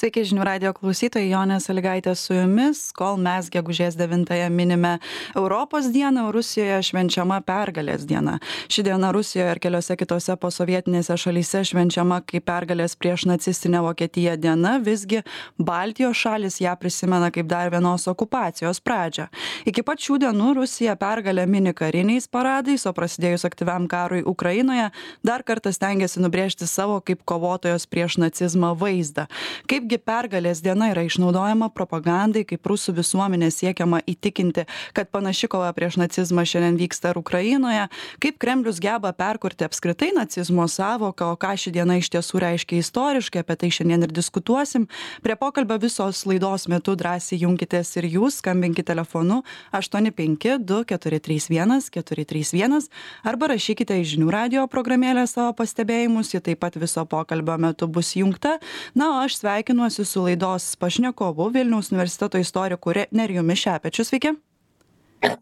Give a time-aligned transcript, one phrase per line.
[0.00, 2.86] Sveiki žinių radio klausytojai, Jonė Saligaitė su jumis.
[2.96, 4.94] Kol mes gegužės 9-ąją minime
[5.36, 8.38] Europos dieną, Rusijoje švenčiama pergalės diena.
[8.72, 14.78] Ši diena Rusijoje ir keliose kitose posovietinėse šalyse švenčiama kaip pergalės prieš nacistinę Vokietiją diena,
[14.80, 15.20] visgi
[15.58, 19.28] Baltijos šalis ją prisimena kaip dar vienos okupacijos pradžią.
[19.68, 24.88] Iki pat šių dienų Rusija pergalę mini kariniais paradais, o prasidėjus aktyviam karui Ukrainoje
[25.20, 29.28] dar kartą stengiasi nubrėžti savo kaip kovotojos prieš nacizmą vaizdą.
[29.68, 34.62] Kaip kaipgi pergalės diena yra išnaudojama propagandai kaip rusų visuomenę siekiama įtikinti
[34.94, 37.88] kad panaši kova prieš nacizmą šiandien vyksta ir ukrainoje.
[38.22, 43.42] Kaip kremlius geba perkurti apskritai nacizmo sąvoką o ką ši diena iš tiesų reiškia istoriškai
[43.42, 44.86] apie tai šiandien ir diskutuosim.
[45.22, 49.42] Prie pokalbio visos laidos metu drąsiai junkitės ir jūs skambinkit telefonu
[49.74, 52.86] aštuoni penki du keturi trys vienas keturi trys vienas
[53.24, 58.14] arba rašykite į žinių radijo programėlę savo pastebėjimus ji taip pat viso pokalbio metu bus
[58.14, 58.58] įjungta
[58.94, 64.28] na o aš sveikinu sveikinuosi su laidos pašnekovu vilniaus universiteto istoriku nerijumi šepečiu sveiki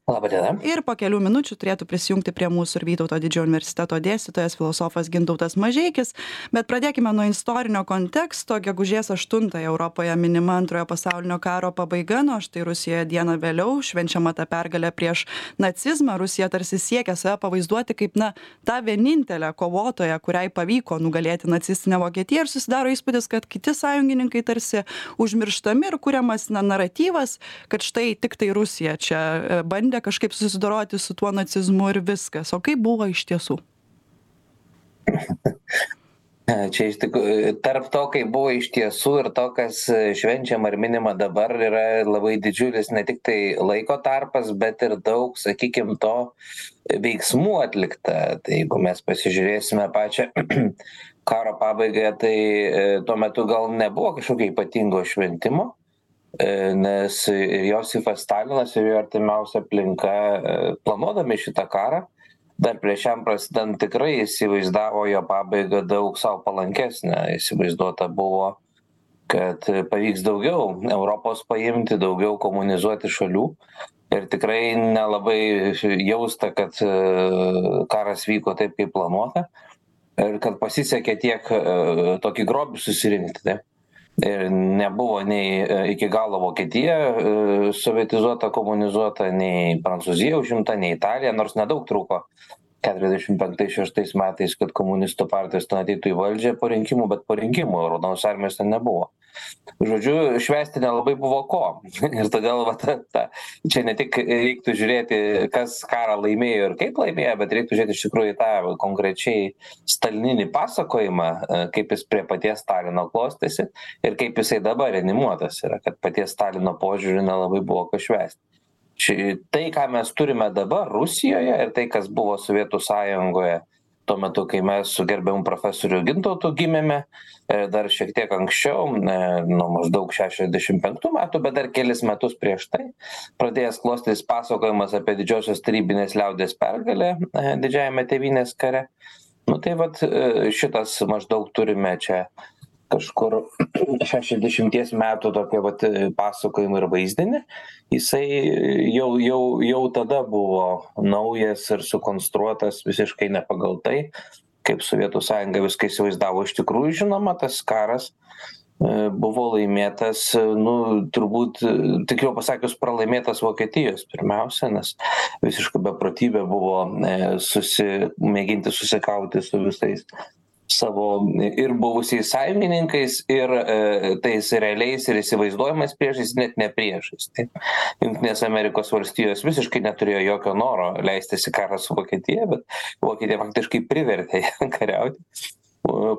[0.09, 0.57] Labą dieną.
[0.67, 5.55] Ir po kelių minučių turėtų prisijungti prie mūsų ir Vytauto didžiojo universiteto dėstytojas, filosofas Gintautas
[5.61, 6.15] Mažeikis.
[6.51, 8.57] Bet pradėkime nuo istorinio konteksto.
[8.65, 14.49] Gegužės 8 Europoje minima antrojo pasaulinio karo pabaiga, nuo štai Rusijoje dieną vėliau švenčiama ta
[14.51, 15.27] pergalė prieš
[15.63, 16.17] nacizmą.
[16.19, 18.33] Rusija tarsi siekia save pavaizduoti kaip, na,
[18.67, 24.83] tą vienintelę kovotoją, kuriai pavyko nugalėti nacistinę Vokietiją ir susidaro įspūdis, kad kiti sąjungininkai tarsi
[25.23, 29.23] užmirštami ir kuriamas na, naratyvas, kad štai tik tai Rusija čia
[29.69, 32.55] bandė kažkaip susidoroti su tuo nacizmu ir viskas.
[32.57, 33.59] O kaip buvo iš tiesų?
[36.49, 39.83] Čia iš tikrųjų, tarp to, kai buvo iš tiesų ir to, kas
[40.17, 45.37] švenčiama ir minima dabar, yra labai didžiulis ne tik tai laiko tarpas, bet ir daug,
[45.37, 46.15] sakykime, to
[46.89, 48.39] veiksmų atlikta.
[48.41, 50.31] Tai jeigu mes pasižiūrėsime pačią
[51.29, 55.75] karo pabaigą, tai e, tuo metu gal nebuvo kažkokio ypatingo šventimo,
[56.75, 60.55] nes ir Josifas Stalinas ir jo artimiausia aplinka e,
[60.85, 62.03] planuodami šitą karą,
[62.61, 67.25] dar prieš jam prasidant tikrai įsivaizdavo jo pabaigą daug savo palankesnę.
[67.39, 68.59] Įsivaizduota buvo,
[69.31, 73.47] kad pavyks daugiau Europos paimti, daugiau komunizuoti šalių.
[74.13, 76.93] Ir tikrai nelabai jausta, kad e,
[77.89, 79.49] karas vyko taip, kaip planuota.
[80.19, 81.51] Ir kad pasisekė tiek
[82.25, 83.45] tokį grobį susirinkti.
[83.45, 83.68] Taip
[84.27, 91.33] ir nebuvo nei e, iki galo vokietija e, sovietizuota komunizuota nei prancūzija užimta nei italija
[91.37, 92.25] nors nedaug trūko
[92.85, 97.39] keturiasdešim penktais šeštais metais kad komunistų partijos ten ateitų į valdžią po rinkimų bet po
[97.39, 99.11] rinkimų raudonos armijos ten nebuvo.
[99.79, 101.63] Žodžiu švęsti nelabai buvo ko.
[102.19, 103.25] Ir todėl va ta ta
[103.71, 105.19] čia ne tik reiktų žiūrėti
[105.55, 109.47] kas karą laimėjo ir kaip laimėjo bet reiktų žiūrėti iš tikrųjų į tą konkrečiai
[109.89, 113.69] stalininį pasakojimą e, kaip jis prie paties stalino klostėsi
[114.07, 118.58] ir kaip jisai dabar reanimuotas yra kad paties stalino požiūriu nelabai buvo ko švęsti
[118.99, 123.61] ši tai ką mes turime dabar rusijoje ir tai kas buvo sovietų sąjungoje
[124.09, 129.17] tuo metu kai mes su gerbiamu profesoriu gintautu gimėme e, dar šiek tiek anksčiau e,
[129.51, 132.85] nuo maždaug šešiasdešim penktų metų bet dar kelis metus prieš tai
[133.41, 138.89] pradėjęs klostytis pasakojimas apie didžiosios tarybinės liaudies pergalę e, didžiajame tėvynės kare.
[139.49, 140.01] Nu tai vat
[140.53, 142.27] šitas maždaug turime čia
[142.93, 143.43] kažkur
[144.11, 145.85] šešiasdešimties metų tokią vat
[146.19, 147.41] pasakojimą ir vaizdinį.
[147.95, 148.25] Jisai
[148.95, 153.99] jau jau jau tada buvo naujas ir sukonstruotas visiškai ne pagal tai
[154.69, 156.45] kaip sovietų sąjunga viską įsivaizdavo.
[156.45, 160.75] Iš tikrųjų žinoma tas karas e, buvo laimėtas nu
[161.15, 161.63] turbūt
[162.11, 164.93] tikriau pasakius pralaimėtas vokietijos pirmiausia nes
[165.45, 170.05] visiška beprotybė buvo e, susi mėginti susikauti su visais
[170.69, 171.07] savo
[171.57, 177.31] ir buvusiais sąjungininkais ir e, tais realiais ir įsivaizduojamais priešais net ne priešais.
[177.35, 177.47] Tai
[178.05, 182.67] jungtinės amerikos valstijos visiškai neturėjo jokio noro leistis į karą su vokietija bet
[183.05, 185.49] vokietija faktiškai privertė ją kariauti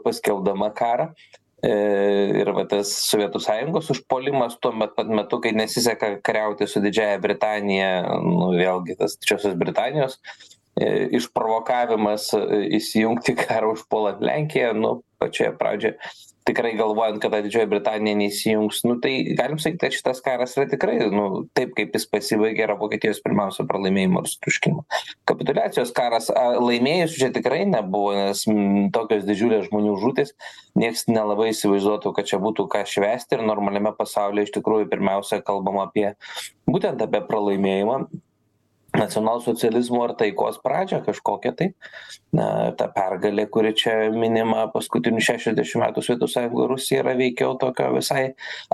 [0.05, 1.11] paskelbdama karą.
[1.59, 1.71] E,
[2.39, 7.17] ir va tas Sovietų sąjungos užpolimas tuo met pat metu, kai nesiseka kariauti su Didžiaja
[7.19, 7.90] Britanija,
[8.23, 10.59] nu vėlgi tas Didžiosios Britanijos E,
[11.20, 15.97] išprovokavimas e, įsijungti karą užpuolant Lenkiją, nu, pačioje pradžioje,
[16.49, 20.96] tikrai galvojant, kad Didžioji Britanija neįsijungs, nu, tai galim sakyti, kad šitas karas yra tikrai,
[21.14, 24.85] nu, taip kaip jis pasibaigė, yra Vokietijos pirmiausia pralaimėjimo ir sutuškimo.
[25.29, 28.46] Kapitulacijos karas laimėjus čia tikrai nebuvo, nes
[28.96, 30.34] tokios didžiulės žmonių žūtis,
[30.79, 35.85] nieks nelabai įsivaizduotų, kad čia būtų ką švesti ir normaliame pasaulyje iš tikrųjų pirmiausia kalbama
[35.90, 36.14] apie
[36.70, 38.02] būtent apie pralaimėjimą
[38.99, 41.69] nacionalsocializmo ar taikos pradžią kažkokią tai
[42.35, 42.47] na
[42.79, 48.25] ta pergalė kuri čia minima paskutinius šešiasdešim metų sovietų sąjungoj rusija yra veikiau tokio visai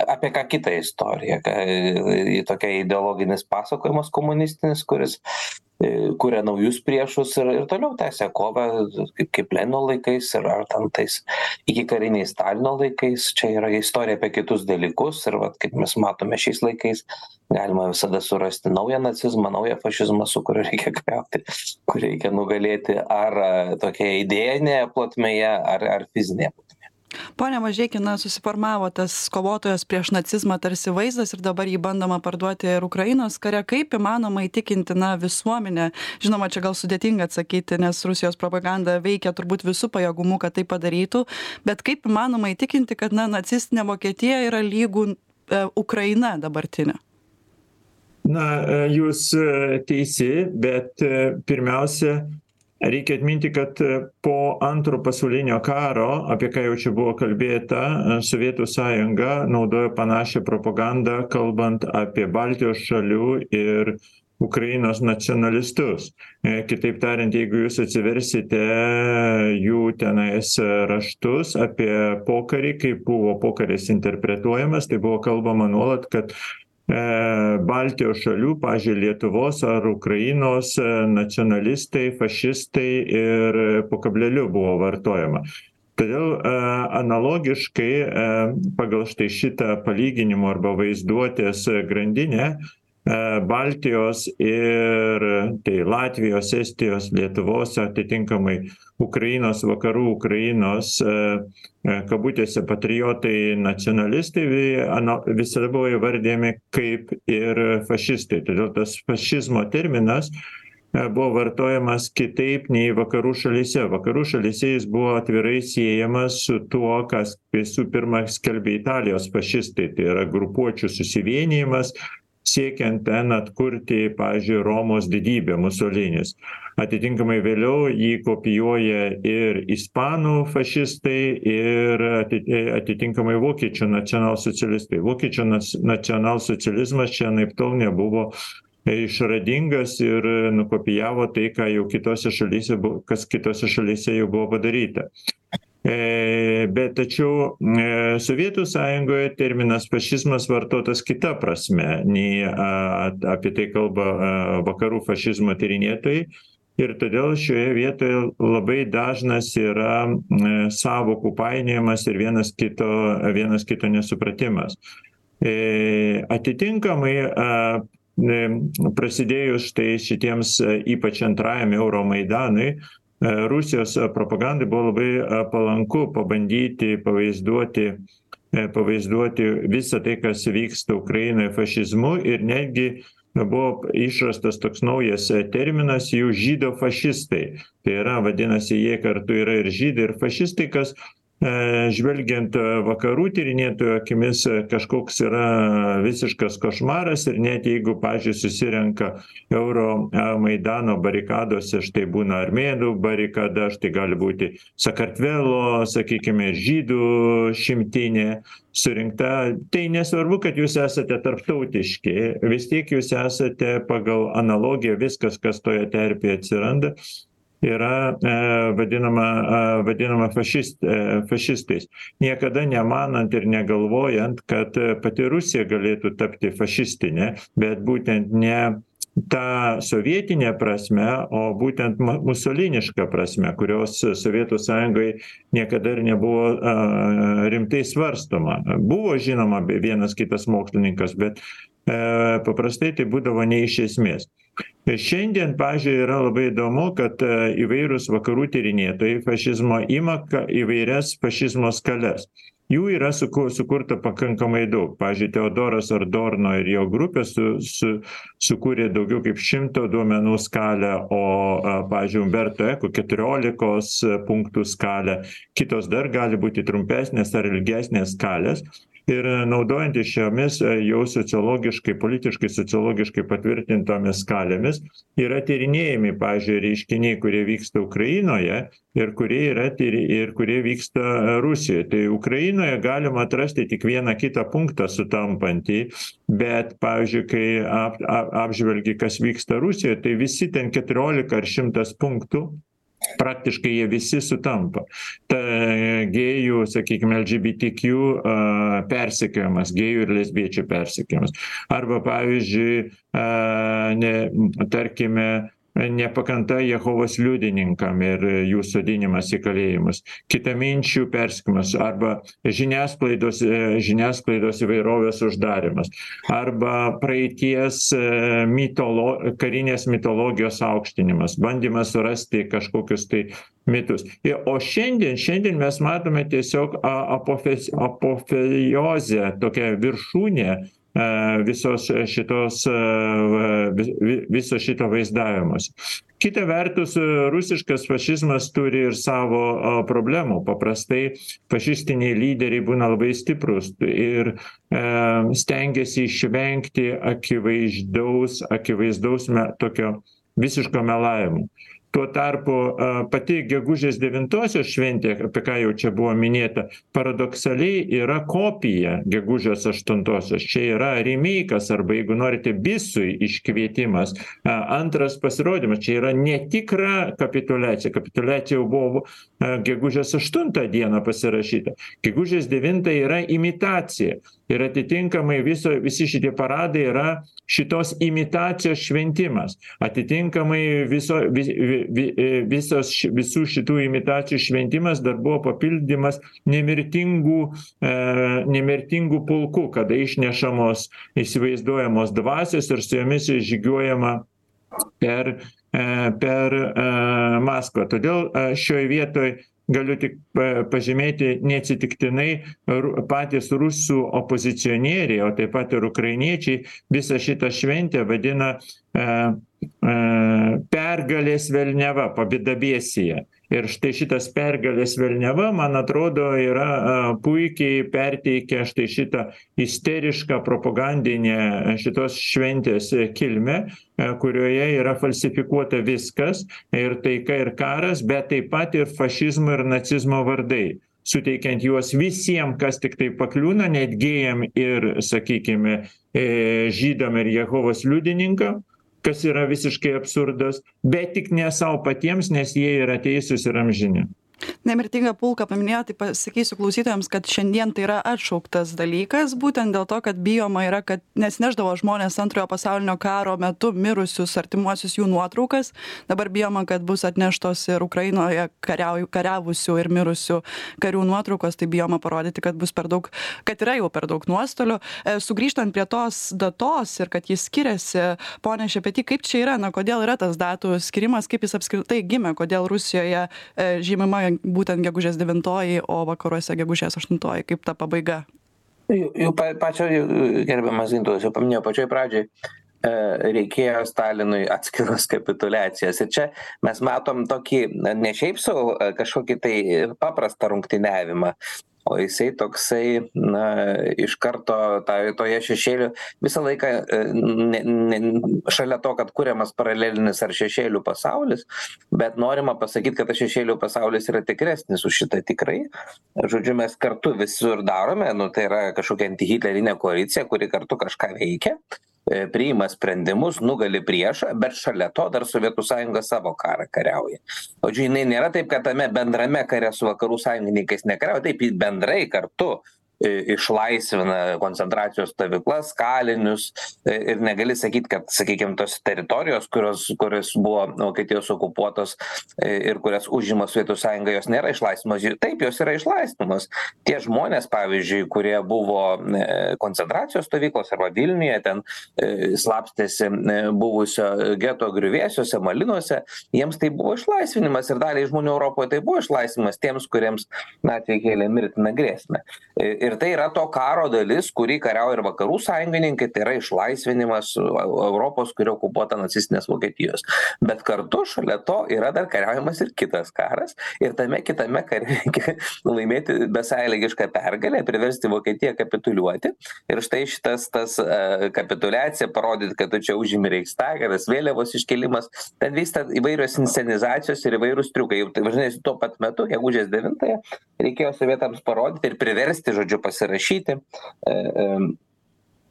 [0.06, 1.56] apie ką kitą istoriją ką
[2.52, 5.20] tokia ideologinis pasakojimas komunistinis kuris
[6.20, 8.66] kuria naujus priešus ir ir toliau tęsia kovą
[9.18, 11.22] kaip kaip lenino laikais ir ar ten tais
[11.68, 13.32] ikikariniais stalino laikais.
[13.36, 17.04] Čia yra istorija apie kitus dalykus ir vat kaip mes matome šiais laikais
[17.52, 21.44] galima visada surasti naują nacizmą naują fašizmą su kuriuo reikia kariauti
[21.86, 23.38] kur reikia nugalėti ar
[23.84, 26.56] tokioje idėjinėje plotmėje ar ar fizinėje
[27.36, 32.70] pone mažeiki na susiformavo tas kovotojas prieš nacizmą tarsi vaizdas ir dabar jį bandoma parduoti
[32.78, 33.64] ir ukrainos kare.
[33.64, 35.92] Kaip įmanoma įtikinti na visuomenę?
[36.24, 41.26] Žinoma čia gal sudėtinga atsakyti nes rusijos propaganda veikia turbūt visu pajėgumu kad tai padarytų
[41.66, 47.00] bet kaip įmanoma įtikinti kad na nacistinė vokietija yra lygu e, ukraina dabartinė?
[48.26, 52.24] Na e, jūs e, teisi bet e, pirmiausia
[52.80, 53.80] reikia atminti kad
[54.22, 61.24] po antro pasaulinio karo apie ką jau čia buvo kalbėta sovietų sąjunga naudojo panašią propagandą
[61.32, 63.96] kalbant apie baltijos šalių ir
[64.44, 66.10] ukrainos nacionalistus.
[66.44, 68.60] Kitaip tariant jeigu jūs atsiversite
[69.56, 70.52] jų tenais
[70.92, 78.56] raštus apie pokarį kaip buvo pokaris interpretuojamas tai buvo kalbama nuolat kad E, baltijos šalių
[78.62, 83.60] pavyzdžiui lietuvos ar ukrainos e, nacionalistai fašistai ir
[83.90, 85.42] po kableliu buvo vartojama.
[85.98, 86.54] Todėl e,
[87.02, 87.92] analogiškai
[88.78, 92.54] pagal štai šitą palyginimo arba vaizduotės grandinę
[93.06, 95.26] baltijos ir
[95.64, 98.56] tai latvijos estijos lietuvos atitinkamai
[98.98, 100.96] ukrainos vakarų ukrainos
[102.10, 104.48] kabutėse patriotai nacionalistai
[105.38, 108.42] visada buvo įvardijami kaip ir fašistai.
[108.48, 110.32] Todėl tas fašizmo terminas
[110.96, 113.86] buvo vartojamas kitaip nei vakarų šalyse.
[113.92, 119.92] Vakarų šalyse jis buvo atvirai siejamas su tuo kas visų pirma skelbė italijos fašistai.
[119.94, 121.94] Tai yra grupuočių susivienijimas
[122.46, 126.36] siekiant ten atkurti pavyzdžiui romos didybę musolinis.
[126.82, 131.22] Atitinkamai vėliau jį kopijuoja ir ispanų fašistai
[131.52, 132.42] ir ati
[132.76, 135.00] atitinkamai vokiečių nacionalsocialistai.
[135.06, 138.30] Vokiečių nac nacionalsocializmas čia anaiptol nebuvo
[138.86, 145.08] išradingas ir nukopijavo tai ką jau kitose šalyse bu kas kitose šalyse jau buvo padaryta
[145.86, 152.02] e bet tačiau e sovietų sąjungoje terminas fašizmas vartotas kita prasme.
[152.10, 154.32] Nei a apie tai kalba a
[154.66, 156.26] vakarų fašizmo tyrinėtojai.
[156.76, 162.90] Ir todėl šioje vietoje labai dažnas yra e sąvokų painiojimas ir vienas kito
[163.38, 164.76] vienas kito nesupratimas.
[165.40, 167.52] E atitinkamai a
[168.16, 168.44] e
[168.96, 170.58] prasidėjus štai šitiems
[170.88, 177.86] ypač antrajam euromaidanui E, rusijos propagandai buvo labai e, palanku pabandyti pavaizduoti
[178.52, 183.04] e, pavaizduoti visa tai kas vyksta ukrainoj fašizmu ir netgi
[183.36, 187.44] buvo išrastas toks naujas terminas jų žydofašistai
[187.84, 192.56] tai yra vadinasi jie kartu yra ir žydai ir fašistai kas E, žvelgiant
[192.88, 195.48] vakarų tyrinėtojų akimis kažkoks yra
[196.06, 199.10] visiškas košmaras ir net jeigu pavyzdžiui susirenka
[199.52, 200.08] euro
[200.40, 208.42] maidano barikadose štai būna armėnų barikada štai gali būti sakartvelo sakykime žydų šimtinė
[208.76, 209.60] surinkta.
[209.72, 212.18] Tai nesvarbu kad jūs esate tarptautiški
[212.48, 216.96] vis tiek jūs esate pagal analogiją viskas kas toje terpėje atsiranda
[217.64, 218.36] yra e
[218.78, 221.88] vadinama a vadinama fašist e fašistais.
[222.20, 228.60] Niekada nemanant ir negalvojant kad pati rusija galėtų tapti fašistine bet būtent ne
[229.32, 235.14] ta sovietine prasme o būtent musoliniška prasme kurios sovietų sąjungoj
[235.56, 236.50] niekada ir nebuvo
[237.52, 238.60] rimtai svarstoma.
[238.80, 241.40] Buvo žinoma vienas kitas mokslininkas bet
[241.88, 242.00] e
[242.44, 244.28] paprastai tai būdavo ne iš esmės
[244.86, 247.22] šiandien pavyzdžiui yra labai įdomu kad
[247.66, 250.20] įvairūs vakarų tyrinėtojai fašizmo ima
[250.62, 252.30] įvairias fašizmo skales
[252.72, 254.96] jų yra suku sukurta pakankamai daug.
[255.00, 257.92] Pavyzdžiui teodoras adorno ir jo grupė su su
[258.42, 261.22] sukūrė daugiau kaip šimto duomenų skalę o
[261.92, 265.22] pavyzdžiui umberto eko keturiolikos punktų skalę.
[265.58, 268.66] Kitos dar gali būti trumpesnės ar ilgesnės skalės
[269.12, 274.82] ir naudojantis šiomis jau sociologiškai politiškai sociologiškai patvirtintomis skalėmis
[275.22, 278.60] yra tyrinėjami pavyzdžiui reiškiniai kurie vyksta ukrainoje
[278.98, 284.48] ir kurie yra tyri ir kurie vyksta rusijoj tai ukrainoje galima atrasti tik vieną kitą
[284.52, 285.82] punktą sutampantį
[286.42, 291.94] bet pavyzdžiui kai ap ap apžvelgi kas vyksta rusijoj tai visi ten keturiolika ar šimtas
[292.02, 292.48] punktų
[293.20, 294.86] praktiškai jie visi sutampa.
[295.32, 295.40] Ta
[296.12, 297.94] gėjų sakykim lgbtq
[298.26, 298.36] a
[298.92, 301.36] persekiojimas gėjų ir lesbiečių persekiojimas.
[301.74, 303.28] Arba pavyzdžiui a
[303.98, 304.16] ne
[304.72, 305.30] tarkime
[305.76, 310.02] nepakanta jehovos liudininkam ir jų sodinimas į kalėjimus.
[310.32, 312.14] Kitaminčių persekiojimas arba
[312.46, 313.42] žiniasklaidos
[313.84, 315.92] žiniasklaidos įvairovės uždarymas
[316.32, 317.90] arba praeities
[318.52, 323.26] mitolo karinės mitologijos aukštinimas bandymas surasti kažkokius tai
[323.70, 324.06] mitus.
[324.24, 330.50] I o šiandien šiandien mes matome tiesiog a apofes apofėjozę tokia viršūnė
[330.96, 332.82] a visos šitos a
[333.76, 335.74] vi viso šito vaizdavimosi
[336.26, 336.96] kita vertus
[337.32, 340.40] rusiškas fašizmas turi ir savo a problemų.
[340.48, 341.04] Paprastai
[341.52, 344.32] fašistiniai lyderiai būna labai stiprūs ir
[344.74, 350.00] a stengiasi išvengti akivaizdaus akivaizdaus me tokio
[350.40, 351.46] visiško melavimo
[351.96, 352.56] tuo tarpu
[353.12, 360.44] pati gegužės devintosios šventė apie ką jau čia buvo minėta paradoksaliai yra kopija gegužės aštuntosios.
[360.44, 364.16] Čia yra rymeikas arba jeigu norite bisui iškvietimas.
[364.44, 367.94] Antras pasirodymas čia yra netikra kapituliacija.
[367.96, 369.06] Kapituliacija jau buvo
[369.40, 371.78] gegužės aštuntą dieną pasirašyta.
[372.04, 374.20] Gegužės devintą yra imitacija.
[374.52, 377.08] Ir atitinkamai viso visi šitie paradai yra
[377.50, 379.56] šitos imitacijos šventimas.
[379.82, 382.06] Atitinkamai viso vi vi vi
[382.50, 387.42] visos visų šitų imitacijų šventimas dar buvo papildymas nemirtingų
[387.82, 387.96] a
[388.50, 390.90] nemirtingų pulkų kada išnešamos
[391.20, 394.16] įsivaizduojamos dvasios ir su jomis žygiuojama
[395.00, 395.38] per
[395.76, 397.88] a per a maskvą.
[397.92, 399.36] Todėl a šioj vietoj
[399.72, 402.30] galiu tik pa pažymėti neatsitiktinai
[403.10, 406.62] patys rusų opozicionieriai o taip pat ir ukrainiečiai
[406.94, 408.56] visą šitą šventę vadina
[408.94, 409.34] a
[410.72, 418.88] pergalės velniava pobėdobėsija ir štai šitas pergalės velniava man atrodo yra a puikiai perteikia štai
[418.90, 419.26] šitą
[419.62, 423.60] isterišką propagandinę šitos šventės kilmę
[424.02, 426.46] a kurioje yra falsifikuota viskas
[426.76, 432.56] ir taika ir karas bet taip pat ir fašizmo ir nacizmo vardai suteikiant juos visiem
[432.62, 435.84] kas tiktai pakliūna net gėjam ir sakykime
[436.18, 436.26] e
[436.74, 438.64] žydam ir jehovos liudininkam
[439.06, 440.62] kas yra visiškai absurdas
[440.96, 444.08] bet tik ne sau patiems nes jie yra teisūs ir amžini
[444.66, 450.00] nemirtingą pulką paminėjot tai pasakysiu klausytojams kad šiandien tai yra atšauktas dalykas būtent dėl to
[450.06, 455.72] kad bijoma yra kad nes nešdavo žmonės antrojo pasaulinio karo metu mirusius artimuosius jų nuotraukas.
[456.10, 460.42] Dabar bijoma kad bus atneštos ir ukrainoje kariauj kariavusių ir mirusių
[460.84, 463.10] karių nuotraukos tai bijoma parodyti kad bus per daug
[463.46, 464.80] kad yra jau per daug nuostolių.
[465.06, 468.06] E sugrįžtant prie tos datos ir kad ji skiriasi
[468.46, 472.36] pone šepety kaip čia yra na kodėl yra tas datų skyrimas kaip jis apskritai gimė
[472.38, 473.70] kodėl rusijoje e
[474.26, 478.24] žymima būtent gegužės devintoji o vakaruose gegužės aštuntoji kaip ta pabaiga?
[478.92, 479.90] Jau jau pa pačioj
[480.46, 482.26] gerbiamas gintautas jau paminėjo pačioj pradžioj
[482.86, 482.92] e
[483.34, 486.02] reikėjo stalinui atskiros kapituliacijos.
[486.02, 486.26] Ir čia
[486.66, 487.62] mes matom tokį
[487.98, 489.56] ne šiaip sau kažkokį tai
[490.02, 491.34] paprastą rungtyniavimą
[491.86, 493.46] o jisai toksai na
[494.02, 495.90] iš karto tą toje šešėlių
[496.26, 496.72] visą laiką
[497.14, 498.00] ne ne
[498.58, 501.46] šalia to kad kuriamas paralelinis ar šešėlių pasaulis
[502.04, 507.14] bet norima pasakyt kad tas šešėlių pasaulis yra tikresnis už šitą tikrąjį žodžiu mes kartu
[507.22, 511.60] visur darome nu tai yra kažkokia antihitlerinė koalicija kuri kartu kažką veikia
[512.06, 517.18] priima sprendimus nugali priešą bet šalia to dar sovietų sąjunga savo karą kariauja.
[517.64, 522.04] Žodžiu jinai nėra taip kad tame bendrame kare su vakarų sąjungininkais nekariauja taip ji bendrai
[522.12, 522.60] kartu
[523.36, 526.52] išlaisvina koncentracijos stovyklas kalinius
[526.86, 531.96] ir negali sakyt kad sakykim tos teritorijos kurios kurios buvo vokietijos okupuotos
[532.46, 536.50] ir kurias užima sovietų sąjunga jos nėra išlaisvinamos taip jos yra išlaisvinamos
[536.88, 538.84] tie žmonės pavyzdžiui kurie buvo
[539.62, 541.64] koncentracijos stovyklose arba vilniuje ten
[542.46, 543.10] slapstėsi
[543.56, 546.02] buvusio geto griuvėsiuose malynose
[546.36, 550.28] jiems tai buvo išlaisvinimas ir daliai žmonių europoj tai buvo išlaisvinimas tiems kuriems
[550.66, 552.24] naciai kėlė mirtiną grėsmę
[552.62, 557.34] ir ir tai yra to karo dalis kurį kariauja ir vakarų sąjungininkai tai yra išlaisvinimas
[557.38, 560.06] europos kuri okupuota nacistinės vokietijos.
[560.44, 565.36] Bet kartu šalia to yra dar kariaujamas ir kitas karas ir tame kitame kare reikia
[565.68, 569.34] laimėti besąlygišką pergalę priversti vokietiją kapituliuoti.
[569.72, 570.78] Ir štai šitas tas
[571.36, 577.40] kapituliacija parodyt kad tu čia užimi reichstagą tas vėliavos iškėlimas ten vyksta įvairios inscenizacijos ir
[577.40, 578.02] įvairūs triukai.
[578.04, 580.22] Jau tai vadinasi tuo pat metu gegužės devintąją
[580.62, 583.52] reikėjo sovietams parodyti ir priversti žodžiu pasirašyti.
[584.08, 584.12] E,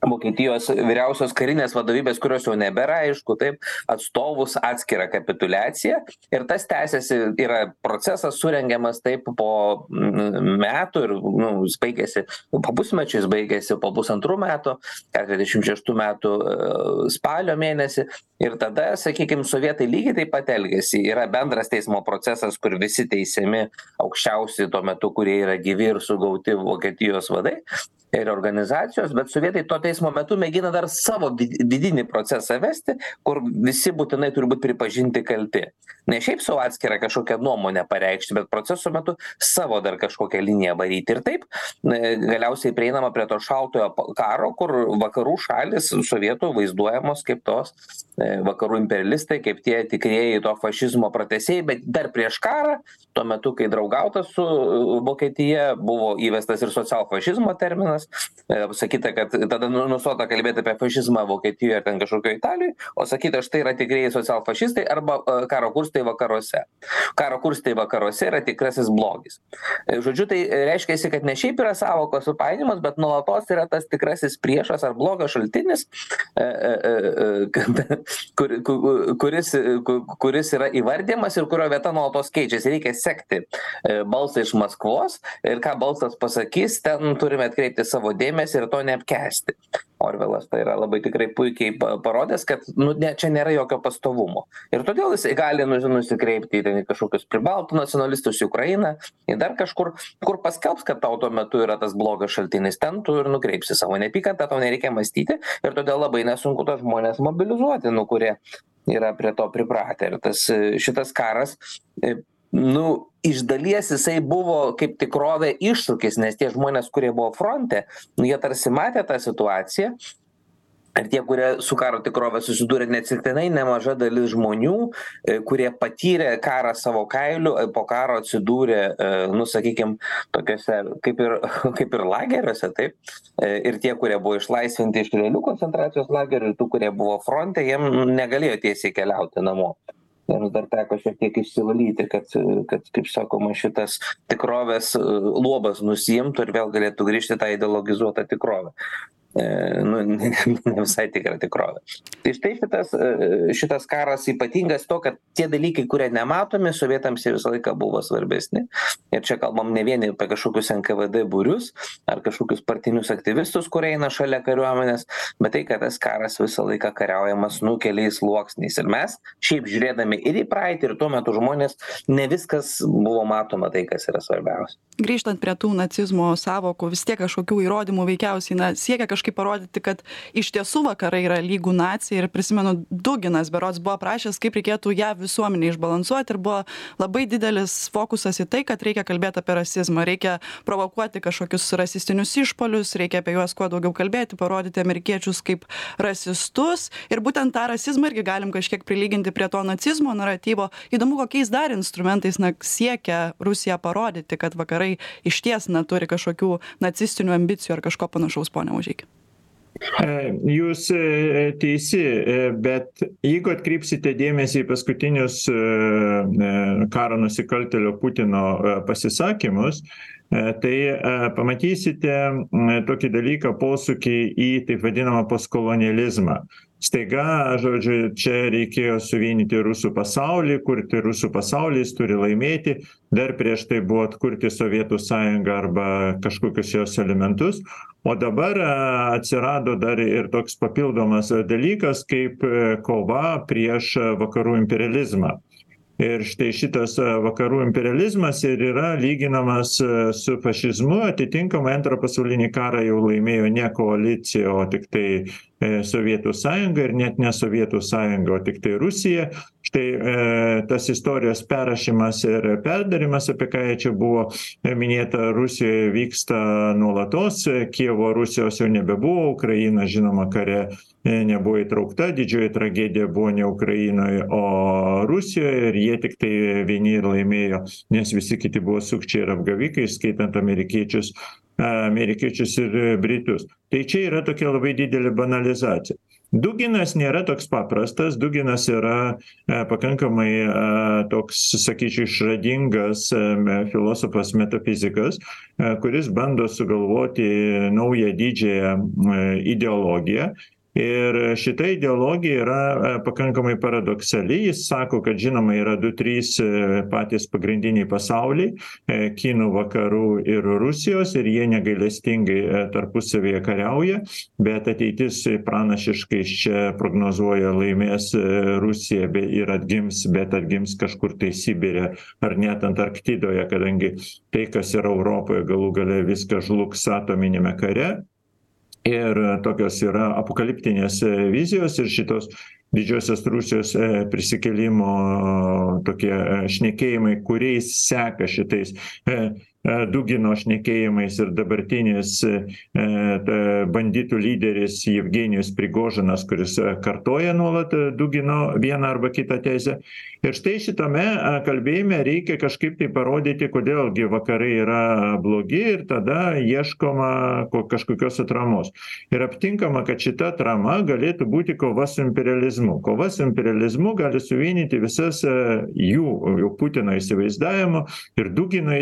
[0.08, 6.00] vokietijos vyriausios karinės vadovybės kurios jau nebėra aišku taip atstovus atskirą kapituliaciją.
[6.34, 13.20] Ir tas tęsiasi yra procesas surengiamas taip po metų ir nu jis baigėsi po pusmečio
[13.20, 14.76] jis baigėsi po pusantrų metų
[15.14, 16.54] keturiasdešim šeštų metų e,
[17.14, 18.06] spalio mėnesį.
[18.44, 23.64] Ir tada sakykim sovietai lygiai taip pat elgiasi yra bendras teismo procesas kur visi teisiami
[24.02, 27.60] aukščiausi tuo metu kurie yra gyvi ir sugauti vokietijos vadai
[28.20, 32.96] ir organizacijos bet sovietai to teismo metu mėgina dar savo vidinį procesą vesti
[33.26, 35.64] kur visi būtinai turi būt pripažinti kalti.
[36.10, 41.14] Ne šiaip sau atskirą kažkokią nuomonę pareikšti bet proceso metu savo dar kažkokią liniją varyti.
[41.14, 41.46] Ir taip
[41.84, 47.72] galiausiai prieinama prie to šaltojo karo kur vakarų šalys sovietų vaizduojamos kaip tos
[48.18, 52.78] e, vakarų imperialistai kaip tie tikrieji to fašizmo pratęsėjai bet dar prieš karą
[53.14, 54.44] tuo metu kai draugauta su
[55.06, 58.08] vokietija buvo įvestas ir socialfašizmo terminas.
[58.48, 63.06] Metais sakyta kad tada nu nustota kalbėt apie fašizmą vokietijoj ar ten kažkokioj italijoj o
[63.06, 65.18] sakyta štai yra tikrieji socialfašistai arba
[65.50, 66.64] karo kurstai vakaruose.
[67.18, 69.40] Karo kurstai vakaruose yra tikrasis blogis.
[69.88, 74.84] Žodžiu tai reiškiasi kad ne šiaip yra sąvokos supainiojimas bet nuolatos yra tas tikrasis priešas
[74.86, 77.82] ar blogio šaltinis e, e, e, kad
[78.38, 78.78] kur ku
[79.20, 79.54] kuris
[79.86, 82.74] ku kuris yra įvardijamas ir kurio vieta nuolatos keičiasi.
[82.74, 83.42] Reikia sekti
[84.10, 89.56] balsą iš maskvos ir ką balsas pasakys ten turime atkreipti savo dėmesį ir to neapkęsti
[90.04, 94.44] orvelas tai yra labai tikrai puikiai parodęs kad nu ne čia nėra jokio pastovumo.
[94.74, 98.94] Ir todėl jisai gali nu nusikreipti ten į kažkokius pribaltų nacionalistus į ukrainą
[99.30, 103.16] į dar kažkur kur paskelbs kad tau tuo metu yra tas blogio šaltinis ten tu
[103.22, 108.06] ir nukreipsi savo neapykantą tau nereikia mąstyti ir todėl labai nesunku tuos žmones mobilizuoti nu
[108.10, 108.36] kurie
[108.90, 110.10] yra prie to pripratę.
[110.10, 110.44] Ir tas
[110.84, 111.56] šitas karas
[112.54, 112.88] nu
[113.24, 117.86] iš dalies jisai buvo kaip tikrovė iššūkis nes tie žmonės kurie buvo fronte
[118.20, 119.94] nu jie tarsi matė tą situaciją.
[120.94, 124.74] Ir tie kurie su karo tikrove susidūrė neatsitiktinai nemaža dalis žmonių
[125.48, 128.78] kurie patyrė karą savo kailiu po karo atsidūrė
[129.34, 129.96] nu sakykim
[130.36, 131.36] tokiuose kaip ir
[131.80, 132.94] kaip ir lageriuose taip.
[133.42, 137.90] Ir tie kurie buvo išlaisvinti iš realių koncentracijos lagerių ir tų kurie buvo fronte jiem
[138.14, 139.74] negalėjo tiesiai keliauti namo
[140.30, 142.30] jiems dar teko šiek tiek išsivalyti kad
[142.70, 143.98] kad kaip sakoma šitas
[144.32, 148.72] tikrovės luobas nusiimtų ir vėl galėtų grįžti į tą ideologizuotą tikrovę
[149.34, 150.30] nu ne
[150.66, 151.82] ne visai tikra tikrovė.
[152.24, 152.94] Tai štai šitas
[153.58, 158.66] šitas karas ypatingas tuo kad tie dalykai kurie nematomi sovietams jie visą laiką buvo svarbesni.
[159.14, 161.72] Ir čia kalbam ne vien apie kažkokius nkvd būrius
[162.10, 165.06] ar kažkokius partinius aktyvistus kurie eina šalia kariuomenės
[165.42, 168.78] bet tai kad tas karas visą laiką kariaujamas nu keliais sluoksniais.
[168.80, 171.76] Ir mes šiaip žiūrėdami ir į praeitį ir tuo metu žmonės
[172.08, 174.78] ne viskas buvo matoma tai kas yra svarbiausia.
[174.94, 180.02] Grįžtant prie tų nacizmo sąvokų vis tiek kažkokių įrodymų veikiausiai na siekia kažkaip parodyti kad
[180.34, 185.18] iš tiesų vakarai yra lygu nacija ir prisimenu duginas berods buvo aprašęs kaip reikėtų jav
[185.18, 186.64] visuomenę išbalansuot ir buvo
[186.98, 192.94] labai didelis fokusas į tai kad reikia kalbėt apie rasizmą reikia provokuoti kažkokius rasistinius išpuolius
[192.96, 195.64] reikia apie juos kuo daugiau kalbėti parodyti amerikiečius kaip
[195.98, 200.70] rasistus ir būtent tą rasizmą irgi galim kažkiek prilyginti prie to nacizmo naratyvo.
[200.92, 207.36] Įdomu kokiais dar instrumentais na siekia rusija parodyti kad vakarai išties na turi kažkokių nacistinių
[207.38, 209.13] ambicijų ar kažko panašaus pone mažeiki
[209.74, 210.86] Jūs
[211.58, 212.02] teisi,
[212.62, 215.40] bet jeigu atkreipsite dėmesį į paskutinius
[216.94, 218.44] karo nusikaltelio Putino
[218.86, 219.82] pasisakymus,
[220.32, 220.76] tai
[221.36, 222.14] pamatysite
[222.88, 226.40] tokį dalyką posūkį į taip vadinamą postkolonializmą.
[226.84, 232.74] Staiga žodžiu čia reikėjo suvienyti rusų pasaulį kurti rusų pasaulį jis turi laimėti.
[233.14, 235.86] Dar prieš tai buvo atkurti sovietų sąjungą arba
[236.24, 237.62] kažkokius jos elementus.
[238.04, 238.60] O dabar
[239.14, 242.44] atsirado dar ir toks papildomas dalykas kaip
[242.84, 245.38] kova prieš vakarų imperializmą
[246.02, 249.76] ir štai šitas vakarų imperializmas ir yra lyginamas
[250.18, 251.04] su fašizmu.
[251.10, 255.06] Atitinkamai antrą pasaulinį karą jau laimėjo ne koalicija o tiktai
[255.62, 259.28] sovietų sąjunga ir net ne sovietų sąjunga o tiktai rusija.
[259.64, 259.84] Štai
[260.68, 264.26] tas istorijos perrašymas ir perdarimas apie ką čia buvo
[264.64, 266.40] minėta rusijoje vyksta
[266.76, 274.20] nuolatos kijevo rusijos jau nebebuvo ukraina žinoma kare nebuvo įtraukta didžioji tragedija buvo ne ukrainoj
[274.28, 274.42] o
[275.08, 276.34] rusijoj ir jie tiktai
[276.68, 277.64] vieni ir laimėjo
[277.96, 281.14] nes visi kiti buvo sukčiai ir apgavikai įskaitant amerikiečius
[281.58, 283.46] amerikiečius ir britus.
[283.70, 285.98] Tai čia yra tokia labai didelė banalizacija.
[286.34, 289.20] Duginas nėra toks paprastas duginas yra
[289.70, 293.06] pakankamai toks sakyčiau išradingas
[293.70, 295.20] filosofas metafizikas
[295.84, 297.28] kuris bando sugalvoti
[297.76, 298.74] naują didžiąją
[299.54, 300.32] ideologiją
[300.74, 304.40] ir šita ideologija yra pakankamai paradoksali.
[304.48, 306.34] Jis sako kad žinoma yra du trys
[306.90, 308.54] patys pagrindiniai pasauliai
[309.18, 314.00] kinų vakarų ir rusijos ir jie negailestingai tarpusavyje kariauja
[314.42, 318.10] bet ateitis pranašiškai čia prognozuoja laimės
[318.62, 321.92] rusija bei ir atgims bet atgims kažkur tai sibire
[322.24, 323.94] ar net antarktidoje kadangi
[324.34, 327.90] tai kas yra europoje galų gale viskas žlugs atominiame kare
[328.88, 330.98] ir tokios yra apokaliptinės
[331.32, 332.28] vizijos ir šitos
[332.74, 333.72] didžiosios rusijos
[334.12, 334.90] prisikėlimo
[335.86, 336.12] tokie
[336.56, 338.76] šnekėjimai kuriais seka šitais
[339.64, 342.18] dugino šnekėjimais ir dabartinis
[343.74, 349.78] banditų lyderis jevgenijus prigožinas kuris kartoja nuolat dugino vieną arba kitą tezę.
[350.24, 351.04] Ir štai šitame
[351.44, 354.84] kalbėjime reikia kažkaip tai parodyti kodėl gi vakarai yra
[355.20, 358.70] blogi ir tada ieškoma ko kažkokios atramos.
[359.12, 362.78] Ir aptinkama kad šita atrama galėtų būti kova su imperializmu.
[362.84, 367.84] Kova su imperializmu gali suvienyti visas jų jau putino įsivaizdavimu
[368.20, 368.76] ir dugino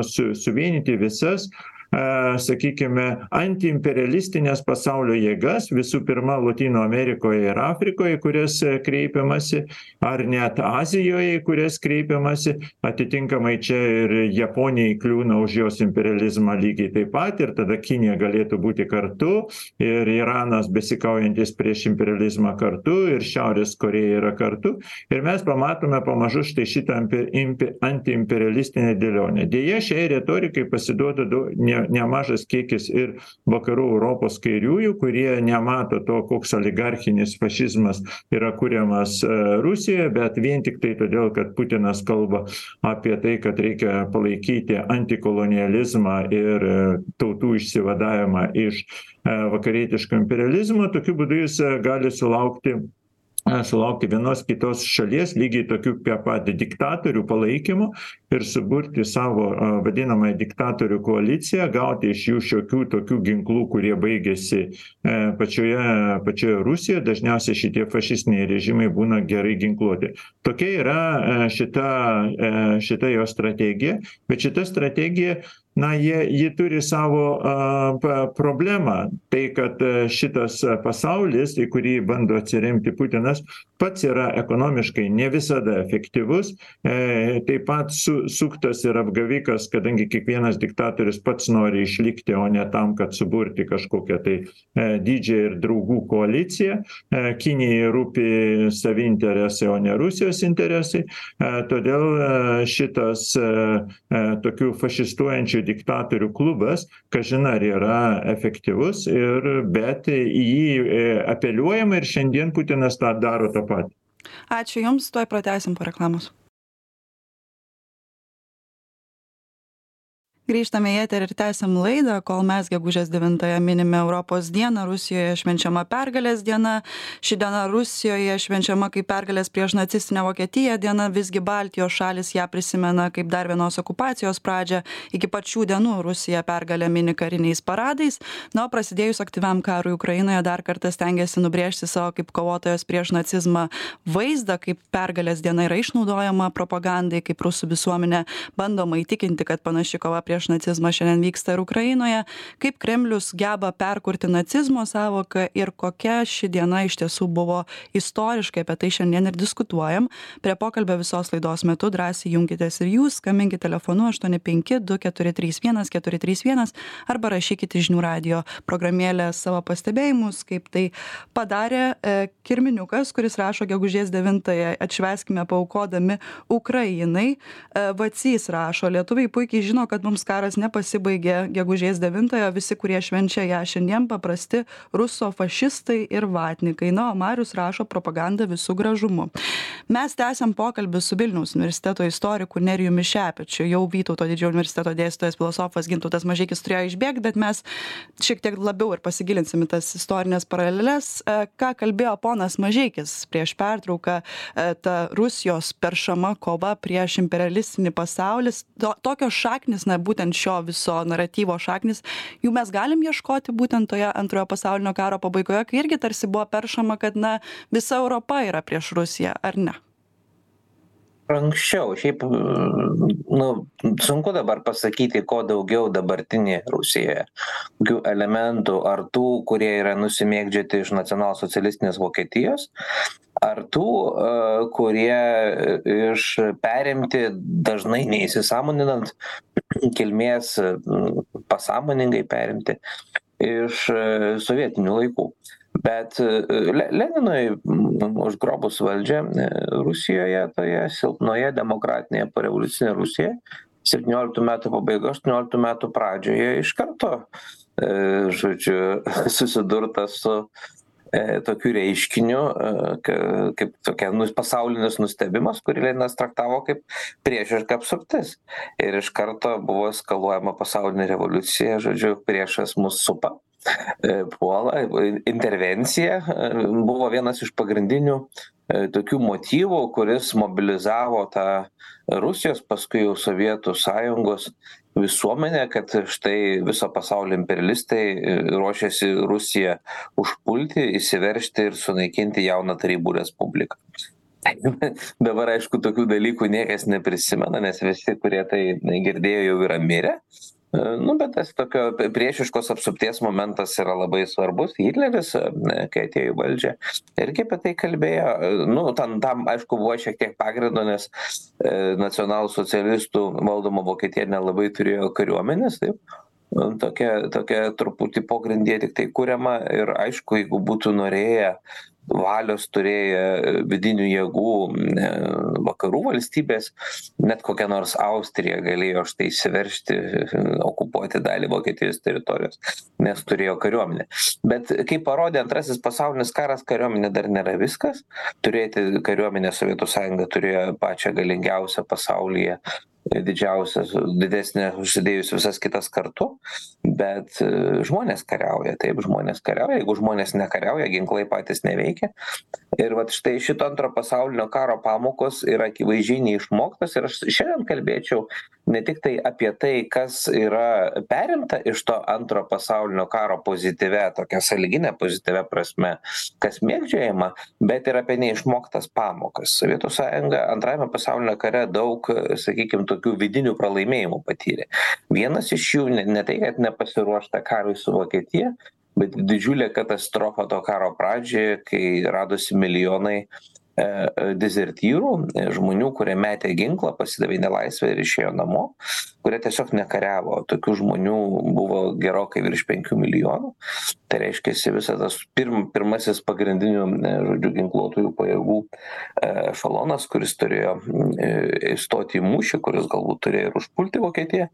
[0.00, 1.48] įsivaizdavimu su suvienyti visas
[1.92, 9.62] sakykime antiimperialistines pasaulio jėgas visų pirma lotynų amerikoje ir afrikoje į kurias kreipiamasi
[10.04, 12.56] ar net azijoje į kurias kreipiamasi.
[12.84, 18.60] Atitinkamai čia ir japonija įkliūna už jos imperializmą lygiai taip pat ir tada kinija galėtų
[18.60, 19.48] būti kartu
[19.82, 24.76] ir iranas besikaujantis prieš imperializmą kartu ir šiaurės korėja yra kartu.
[25.12, 29.48] Ir mes pamatome pamažu štai šitą impe impe antiimperialistinę dėlionę.
[29.50, 33.14] Deja šiai retorikai pasiduoda du ne nemažas kiekis ir
[33.50, 38.02] vakarų europos kairiųjų kurie nemato to koks oligarchinis fašizmas
[38.34, 39.20] yra kuriamas
[39.64, 42.44] rusijoje bet vien tiktai todėl kad putinas kalba
[42.86, 46.68] apie tai kad reikia palaikyti antikolonializmą ir
[47.20, 48.84] tautų išsivadavimą iš
[49.24, 50.88] vakarietiško imperializmo.
[50.92, 52.78] Tokiu būdu jis gali sulaukti
[53.64, 57.92] sulaukti vienos kitos šalies lygiai tokių pat diktatorių palaikymo
[58.30, 59.48] ir suburti savo
[59.84, 64.60] vadinamąją diktatorių koaliciją gauti iš jų šiokių tokių ginklų kurie baigiasi
[65.38, 65.84] pačioje
[66.26, 67.04] pačioje rusijoje.
[67.08, 70.12] Dažniausiai šitie fašistiniai režimai būna gerai ginkluoti.
[70.44, 71.00] Tokia yra
[71.52, 71.88] šita
[72.84, 75.40] šita jo strategija bet šita strategija
[75.78, 79.10] na jie ji turi savo a problemą.
[79.30, 83.42] Tai kad šitas pasaulis į kurį bando atsiremti putinas
[83.78, 86.50] pats yra ekonomiškai ne visada efektyvus
[86.82, 92.64] e taip pat su suktas ir apgavikas kadangi kiekvienas diktatorius pats nori išlikti o ne
[92.72, 94.36] tam kad suburti kažkokią tai
[95.04, 96.80] didžią ir draugų koaliciją.
[97.42, 98.26] Kinijai rūpi
[98.74, 101.04] savi interesai o ne rusijos interesai.
[101.70, 103.30] Todėl šitas
[104.46, 108.00] tokių fašistuojančių diktatorių klubas kažin ar yra
[108.34, 110.98] efektyvus ir bet į jį
[111.34, 113.94] apeliuojama ir šiandien putinas tą daro tą patį.
[114.52, 116.32] Ačiū jums tuoj pratęsim po reklamos
[120.48, 122.14] grįžtame į eterį ir tęsiam laidą.
[122.24, 126.78] Kol mes gegužės devintąją minime europos dieną rusijoje švenčiama pergalės diena.
[127.20, 131.10] Ši diena rusijoje švenčiama kaip pergalės prieš nacistinę vokietiją diena.
[131.12, 134.80] Visgi baltijos šalys ją prisimena kaip dar vienos okupacijos pradžią.
[135.12, 138.16] Iki pat šių dienų rusija pergalę mini kariniais paradais.
[138.56, 143.66] Na o prasidėjus aktyviam karui ukrainoje dar kartą stengiasi nubrėžti savo kaip kovotojos prieš nacizmą
[144.08, 148.24] vaizdą kaip pergalės diena yra išnaudojama propagandai kaip rusų visuomenė
[148.56, 152.22] bandoma įtikinti kad panaši kova prieš prieš nacizmą šiandien vyksta ir ukrainoje.
[152.62, 158.76] Kaip kremlius geba perkurti nacizmo sąvoką ir kokia ši diena iš tiesų buvo istoriškai apie
[158.76, 160.06] tai šiandien ir diskutuojam.
[160.40, 163.18] Prie pokalbio visos laidos metu drąsiai junkitės ir jūs.
[163.18, 166.74] Skambinkit telefonu aštuoni penki du keturi trys vienas keturi trys vienas
[167.10, 170.84] arba rašykit į žinių radijo programėlę savo pastebėjimus kaip tai
[171.34, 177.34] padarė e, kirminiukas kuris rašo gegužės devintąją atšvęskime paaukodami ukrainai.
[177.34, 183.46] E, vacys rašo lietuviai puikiai žino kad mums karas nepasibaigė gegužės devintąją visi kurie švenčia
[183.48, 186.92] ją šiandien paprasti rusofašistai ir vatnikai.
[186.92, 189.28] Na o marius rašo propaganda visu gražumu.
[189.88, 193.64] Mes tęsiam pokalbį su vilniaus universiteto istoriku nerijumi šepečiu.
[193.68, 197.62] Jau vytauto didžiojo universiteto dėstytojas filosofas gintautas mažeikis turėjo išbėgt bet mes
[198.20, 201.22] šiek tiek labiau ir pasigilinsim į tas istorines paraleles.
[201.22, 208.52] E, ką kalbėjo ponas mažeikis prieš pertrauką e, ta rusijos peršama kova prieš imperialistinį pasaulį.
[208.82, 212.02] To tokios šaknys na būtent šio viso naratyvo šaknys.
[212.44, 216.98] Jų mes galim ieškoti būtent toje antrojo pasaulinio karo pabaigoje kai irgi tarsi buvo peršama
[217.00, 217.38] kad na
[217.70, 219.76] visa europa yra prieš rusiją ar ne?
[221.28, 222.22] Anksčiau šiaip
[223.38, 223.48] nu
[224.00, 227.26] sunku dabar pasakyti ko daugiau dabartinė rusijoje
[227.76, 232.70] kokių elementų ar tų kurie yra nusimėgdžioti iš nacionalsocialistinės vokietijos
[233.44, 233.90] ar tų
[234.74, 235.18] kurie
[235.84, 236.24] iš
[236.62, 237.28] perimti
[237.68, 239.12] dažnai neįsisąmoninant
[239.98, 240.56] kilmės
[241.50, 242.78] pasąmoningai perimti
[243.44, 243.86] iš
[244.42, 245.28] sovietinių laikų.
[245.78, 247.52] Bet le leninui
[248.26, 249.20] užgrobus valdžią
[249.84, 253.34] rusijoje toje silpnoje demokratinėje porevoliucinėje rusijoje
[253.88, 257.12] septynioliktų metų pabaigoj aštuonioliktų metų pradžioje iš karto
[258.40, 259.04] žodžiu
[259.38, 260.40] susidurta su
[261.46, 262.42] tokiu reiškiniu
[263.04, 266.84] kaip tokia nu pasaulinis nustebimas kurį leninas traktavo kaip
[267.26, 268.36] priešiška apsuptis.
[268.82, 273.36] Ir iš karto buvo eskaluojama pasaulinė revoliucija žodžiu priešas mus supa
[274.38, 274.72] puola
[275.26, 276.20] intervencija
[276.86, 278.20] buvo vienas iš pagrindinių
[278.94, 281.48] tokių motyvų kuris mobilizavo tą
[282.22, 284.50] rusijos paskui jau sovietų sąjungos
[285.02, 288.04] visuomenę kad štai viso pasaulio imperialistai
[288.54, 289.78] ruošiasi rusiją
[290.20, 293.78] užpulti įsiveržti ir sunaikinti jauną tarybų respubliką.
[295.28, 298.62] Dabar aišku tokių dalykų niekas neprisimena nes visi kurie tai
[299.04, 300.14] girdėjo jau yra mirę
[300.72, 304.74] nu bet tas tokio priešiškos apsupties momentas yra labai svarbus.
[304.76, 305.32] Hitleris
[305.94, 306.72] kai atėjo į valdžią
[307.24, 308.30] irgi apie tai kalbėjo.
[308.68, 311.08] Nu ten tam aišku buvo šiek tiek pagrindo nes
[312.04, 316.18] nacionalsocialistų valdoma vokietija nelabai turėjo kariuomenės taip.
[316.80, 321.50] Tokia tokia truputį pogrindyje tiktai kuriama ir aišku jeigu būtų norėję
[322.08, 324.52] valios turėję vidinių jėgų
[325.68, 326.72] vakarų valstybės
[327.22, 329.98] net kokia nors austrija galėjo štai įsiveržti
[330.64, 332.60] okupuoti dalį vokietijos teritorijos
[333.02, 334.06] nes turėjo kariuomenę.
[334.46, 338.02] Bet kaip parodė antrasis pasaulinis karas kariuomenė dar nėra viskas.
[338.44, 342.58] Turėti kariuomenę sovietų sąjunga turėjo pačią galingiausią pasaulyje
[343.08, 346.34] didžiausias didesnė užsidėjus visas kitas kartu
[346.84, 347.38] bet
[347.88, 349.80] žmonės kariauja taip žmonės kariauja.
[349.80, 352.10] Jeigu žmonės nekariauja ginklai patys neveikia.
[352.78, 356.96] Ir vat štai šito antro pasaulinio karo pamokos yra akivaizdžiai neišmoktos.
[356.96, 358.26] Ir aš šiandien kalbėčiau
[358.68, 364.92] ne tiktai apie tai kas yra perimta iš to antro pasaulinio karo pozityvia tokia sąlygine
[365.00, 365.94] pozityvia prasme
[366.42, 367.30] kas mėgdžiojama
[367.70, 369.56] bet ir apie neišmoktas pamokas.
[369.58, 372.10] Sovietų sąjunga antrajame pasauliniame kare daug
[372.44, 374.68] sakykim tokių vidinių pralaimėjimų patyrė.
[375.12, 378.52] Vienas iš jų ne ne tai kad nepasiruošta karui su vokietija
[378.98, 383.18] bet didžiulė katastrofa to karo pradžioje kai radosi milijonai
[384.40, 385.12] dezertyrų
[385.54, 388.64] žmonių kurie metė ginklą pasidavė į nelaisvę ir išėjo namo
[389.28, 390.42] kurie tiesiog nekariavo.
[390.48, 391.16] Tokių žmonių
[391.52, 393.52] buvo gerokai virš penkių milijonų.
[394.08, 396.86] Tai reiškiasi visa tas pirm pirmasis pagrindinių
[397.28, 398.56] žodžiu ginkluotųjų pajėgų
[399.50, 400.78] ešelonas kuris turėjo
[401.74, 404.48] įstoti į mūšį kuris galbūt turėjo ir užpulti vokietiją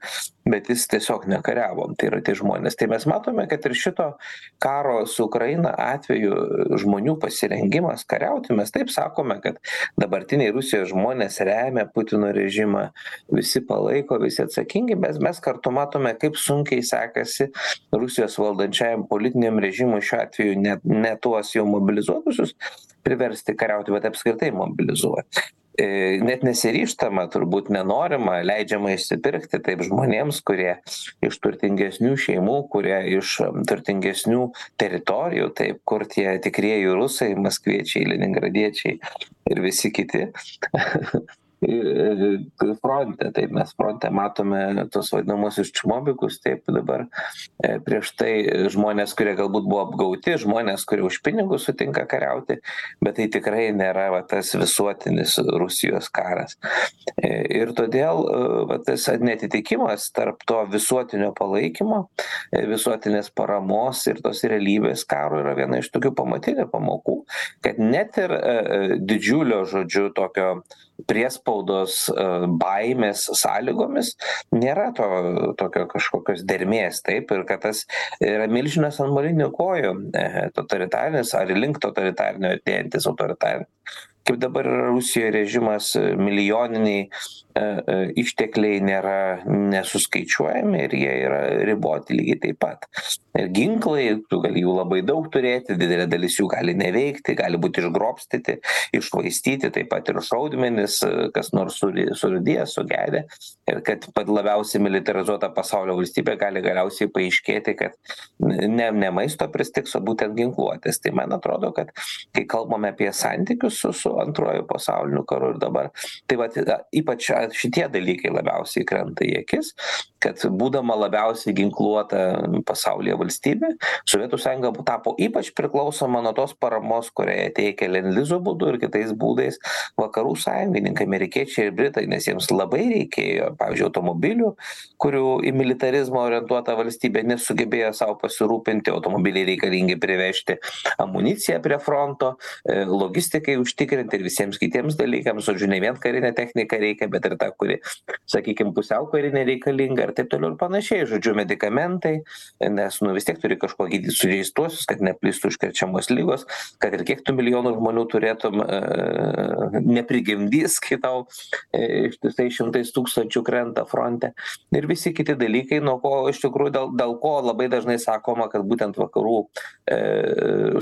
[0.50, 1.92] bet jis tiesiog nekariavo.
[1.94, 2.74] Tai yra tie žmonės.
[2.80, 4.08] Tai mes matome kad ir šito
[4.58, 9.59] karo su ukraina atveju žmonių pasirengimas kariauti mes taip sakome kad
[10.00, 12.88] dabartiniai rusijos žmonės remia putino režimą.
[13.33, 17.50] Visi palaiko visi atsakingi bet mes kartu matome kaip sunkiai sekasi
[17.92, 22.57] rusijos valdančiajam politiniam režimui šiuo atveju net ne tuos jau mobilizuotusius
[23.05, 30.76] priversti kariauti bet apskritai mobilizuoti net nesiryžtama turbūt nenorima leidžiama išsipirkti taip žmonėms kurie
[31.24, 33.37] iš turtingesnių šeimų kurie iš
[33.68, 34.48] turtingesnių
[34.80, 39.00] teritorijų taip kur tie tikrieji rusai maskviečiai leningradiečiai
[39.50, 40.28] ir visi kiti
[42.83, 43.31] fronte.
[43.35, 46.40] Taip mes fronte matome tuos vadinamuosius čmobikus.
[46.44, 47.07] Taip dabar
[47.87, 48.33] prieš tai
[48.72, 52.59] žmonės kurie galbūt buvo apgauti žmonės kurie už pinigus sutinka kariauti
[53.03, 56.57] bet tai tikrai nėra va tas visuotinis rusijos karas.
[57.24, 58.24] Ir todėl
[58.70, 62.05] va tas neatitikimas tarp to visuotinio palaikymo
[62.53, 67.20] visuotinės paramos ir tos realybės karo yra viena iš tokių pamatinių pamokų
[67.64, 68.35] kad net ir
[69.05, 70.50] didžiulio žodžiu tokio
[71.11, 72.07] priespaudos
[72.61, 74.14] baimės sąlygomis
[74.54, 75.09] nėra to
[75.59, 77.85] tokio kažkokios dermės taip ir kad tas
[78.22, 79.94] yra milžinas ant molinių kojų
[80.57, 88.80] totalitarinis ar link totalitarinio artėjantis autoritarinis kaip dabar yra rusijoj režimas milijoniniai e, e, ištekliai
[88.82, 92.88] nėra nesuskaičiuojami ir jie yra riboti lygiai taip pat.
[93.38, 97.78] Ir ginklai tu gali jų labai daug turėti didelė dalis jų gali neveikti gali būt
[97.82, 98.56] išgrobstyti
[98.98, 100.98] iššvaistyti taip pat ir šaudmenys
[101.34, 103.24] kas nors suri surūdiję sugedę.
[103.70, 107.94] Ir kad pat labiausiai militarizuota pasaulio valstybė gali galiausiai paaiškėti kad
[108.42, 110.98] ne ne maisto pristigs o būtent ginkluotės.
[110.98, 111.94] Tai man atrodo kad
[112.34, 115.90] kai kalbame apie santykius su su antruoju pasauliniu karu ir dabar
[116.26, 116.58] tai vat
[116.90, 119.74] ypač šitie dalykai labiausiai krenta į akis
[120.24, 122.22] kad būdama labiausiai ginkluota
[122.66, 123.72] pasaulyje valstybė
[124.08, 129.12] sovietų sąjunga tapo ypač priklausoma nuo tos paramos kurią jie teikia lendlizo būdu ir kitais
[129.12, 129.60] būdais
[130.00, 134.54] vakarų sąjungininkai amerikiečiai ir britai nes jiems labai reikėjo pavyzdžiui automobilių
[135.04, 140.56] kurių į militarizmą orientuota valstybė nesugebėjo sau pasirūpinti automobiliai reikalingi privežti
[141.02, 142.34] amuniciją prie fronto
[142.64, 145.44] e, logistikai užtikrinti ir visiems kitiems dalykams.
[145.48, 147.80] Žodžiu ne vien karinę techniką reikia bet ir tą kuri
[148.30, 151.07] sakykim pusiau karinė reikalinga ir taip toliau ir panašiai.
[151.09, 152.14] Žodžiu medikamentai
[152.61, 156.46] nes nu vis tiek turi kažkuo gydyt sužeistuosius kad neplistų užkrečiamos ligos
[156.83, 158.79] kad ir kiek tų milijonų žmonių turėtum e,
[159.85, 161.24] neprigimdys kai tau
[161.74, 164.33] e, ištisai šimtais tūkstančių krenta fronte.
[164.74, 168.66] Ir visi kiti dalykai nuo ko iš tikrųjų dėl dėl ko labai dažnai sakoma kad
[168.68, 169.37] būtent vakarų
[169.90, 169.98] e,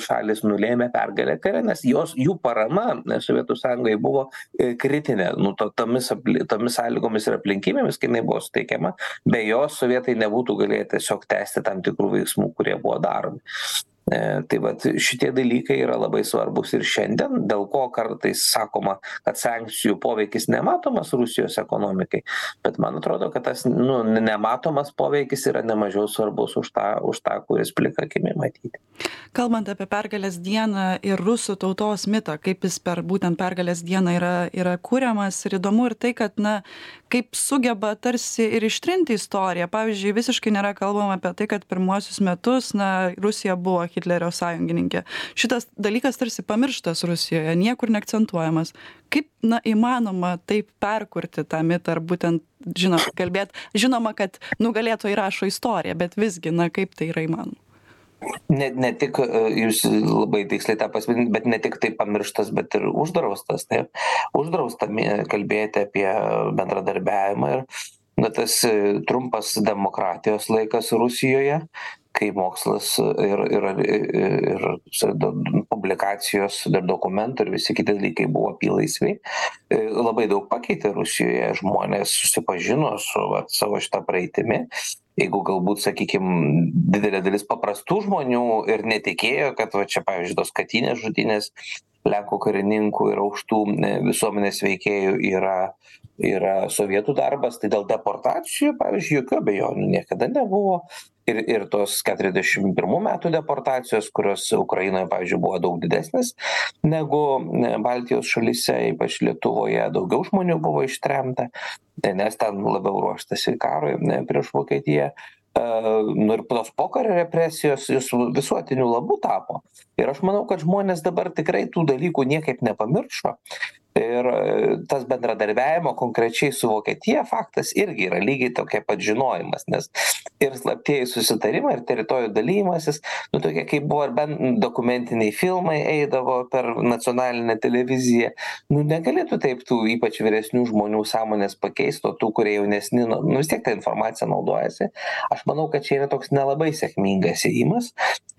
[0.03, 5.33] šalys nulėmė pergalę kare nes jos jų parama sovietų sąjungai buvo kritinė.
[5.41, 8.95] Nu to tomis apli tomis sąlygomis ir aplinkybėmis kai jinai buvo suteikiama
[9.29, 13.43] be jos sovietai nebūtų galėję tiesiog tęsti tam tikrų veiksmų kurie buvo daromi.
[14.11, 19.39] E, tai vat šitie dalykai yra labai svarbūs ir šiandien dėl ko kartais sakoma kad
[19.39, 22.25] sankcijų poveikis nematomas rusijos ekonomikai
[22.67, 27.39] bet man atrodo kad tas nu nematomas poveikis yra nemažiau svarbus už tą už tą
[27.47, 28.75] kuris plika akimi matyti.
[29.33, 34.35] Kalbant apie pergalės dieną ir rusų tautos mitą kaip jis per būtent pergalės dieną yra
[34.51, 36.59] yra kuriamas ir įdomu ir tai kad na
[37.13, 39.69] kaip sugeba tarsi ir ištrinti istoriją.
[39.73, 45.05] Pavyzdžiui visiškai nėra kalbama apie tai kad pirmuosius metus na rusija buvo hitlerio sąjungininkė.
[45.39, 48.73] Šitas dalykas tarsi pamirštas rusijoje niekur neakcentuojamas.
[49.13, 52.45] Kaip na įmanoma taip perkurti tą mitą ar būtent
[52.79, 57.62] žinot kalbėt žinoma kad nugalėtojai rašo istoriją bet visgi na kaip tai yra įmanoma
[58.53, 62.77] ne ne tik e, jūs labai tiksliai tą pastebėjot bet ne tik tai pamirštas bet
[62.79, 63.91] ir uždraustas taip?
[64.39, 64.89] Uždrausta
[65.33, 66.07] kalbėti apie
[66.59, 67.67] bendradarbiavimą ir
[68.23, 71.63] na tas e, trumpas demokratijos laikas rusijoje
[72.17, 74.67] kai mokslas ir ir ir
[75.73, 82.17] publikacijos ir dokumentų ir visi kiti dalykai buvo apylaisviai e, labai daug pakeitė rusijoje žmonės
[82.23, 84.67] susipažino su vat savo šita praeitimi.
[85.21, 86.29] Jeigu galbūt sakykim
[86.93, 91.51] didelė dalis paprastų žmonių ir netikėjo kad va čia pavyzdžiui tos katynės žudynės
[92.09, 95.57] lenkų karininkų ir aukštų e, visuomenės veikėjų yra
[96.23, 100.83] yra sovietų darbas tai dėl deportacijų pavyzdžiui jokių abejonių niekada nebuvo
[101.31, 106.35] ir ir tos keturiasdešim pirmų metų deportacijos kurios ukrainoje pavyzdžiui buvo daug didesnės
[106.83, 107.23] negu
[107.85, 111.49] baltijos šalyse ypač lietuvoje daugiau žmonių buvo ištremta
[112.01, 113.95] nes ten labiau ruoštasi karui
[114.27, 115.13] prieš vokietiją.
[116.17, 119.61] Nu ir tos pokario represijos jos visuotiniu labu tapo.
[120.01, 123.37] Ir aš manau kad žmonės dabar tikrai tų dalykų niekaip nepamiršo
[123.99, 124.29] ir
[124.89, 129.91] tas bendradarbiavimo konkrečiai su vokietija faktas irgi yra lygiai tokia pat žinojimas nes
[130.43, 133.03] ir slaptieji susitarimai ir teritorijų dalijimasis
[133.33, 138.33] nu tokie kaip buvo ir ben dokumentiniai filmai eidavo per nacionalinę televiziją
[138.75, 143.21] nu negali tu taip tų ypač vyresnių žmonių sąmonės pakeist o tų kurie jaunesni nu
[143.23, 144.89] nu vis tiek ta informacija naudojasi.
[145.31, 147.93] Aš manau kad čia yra toks nelabai sėkmingas ėjimas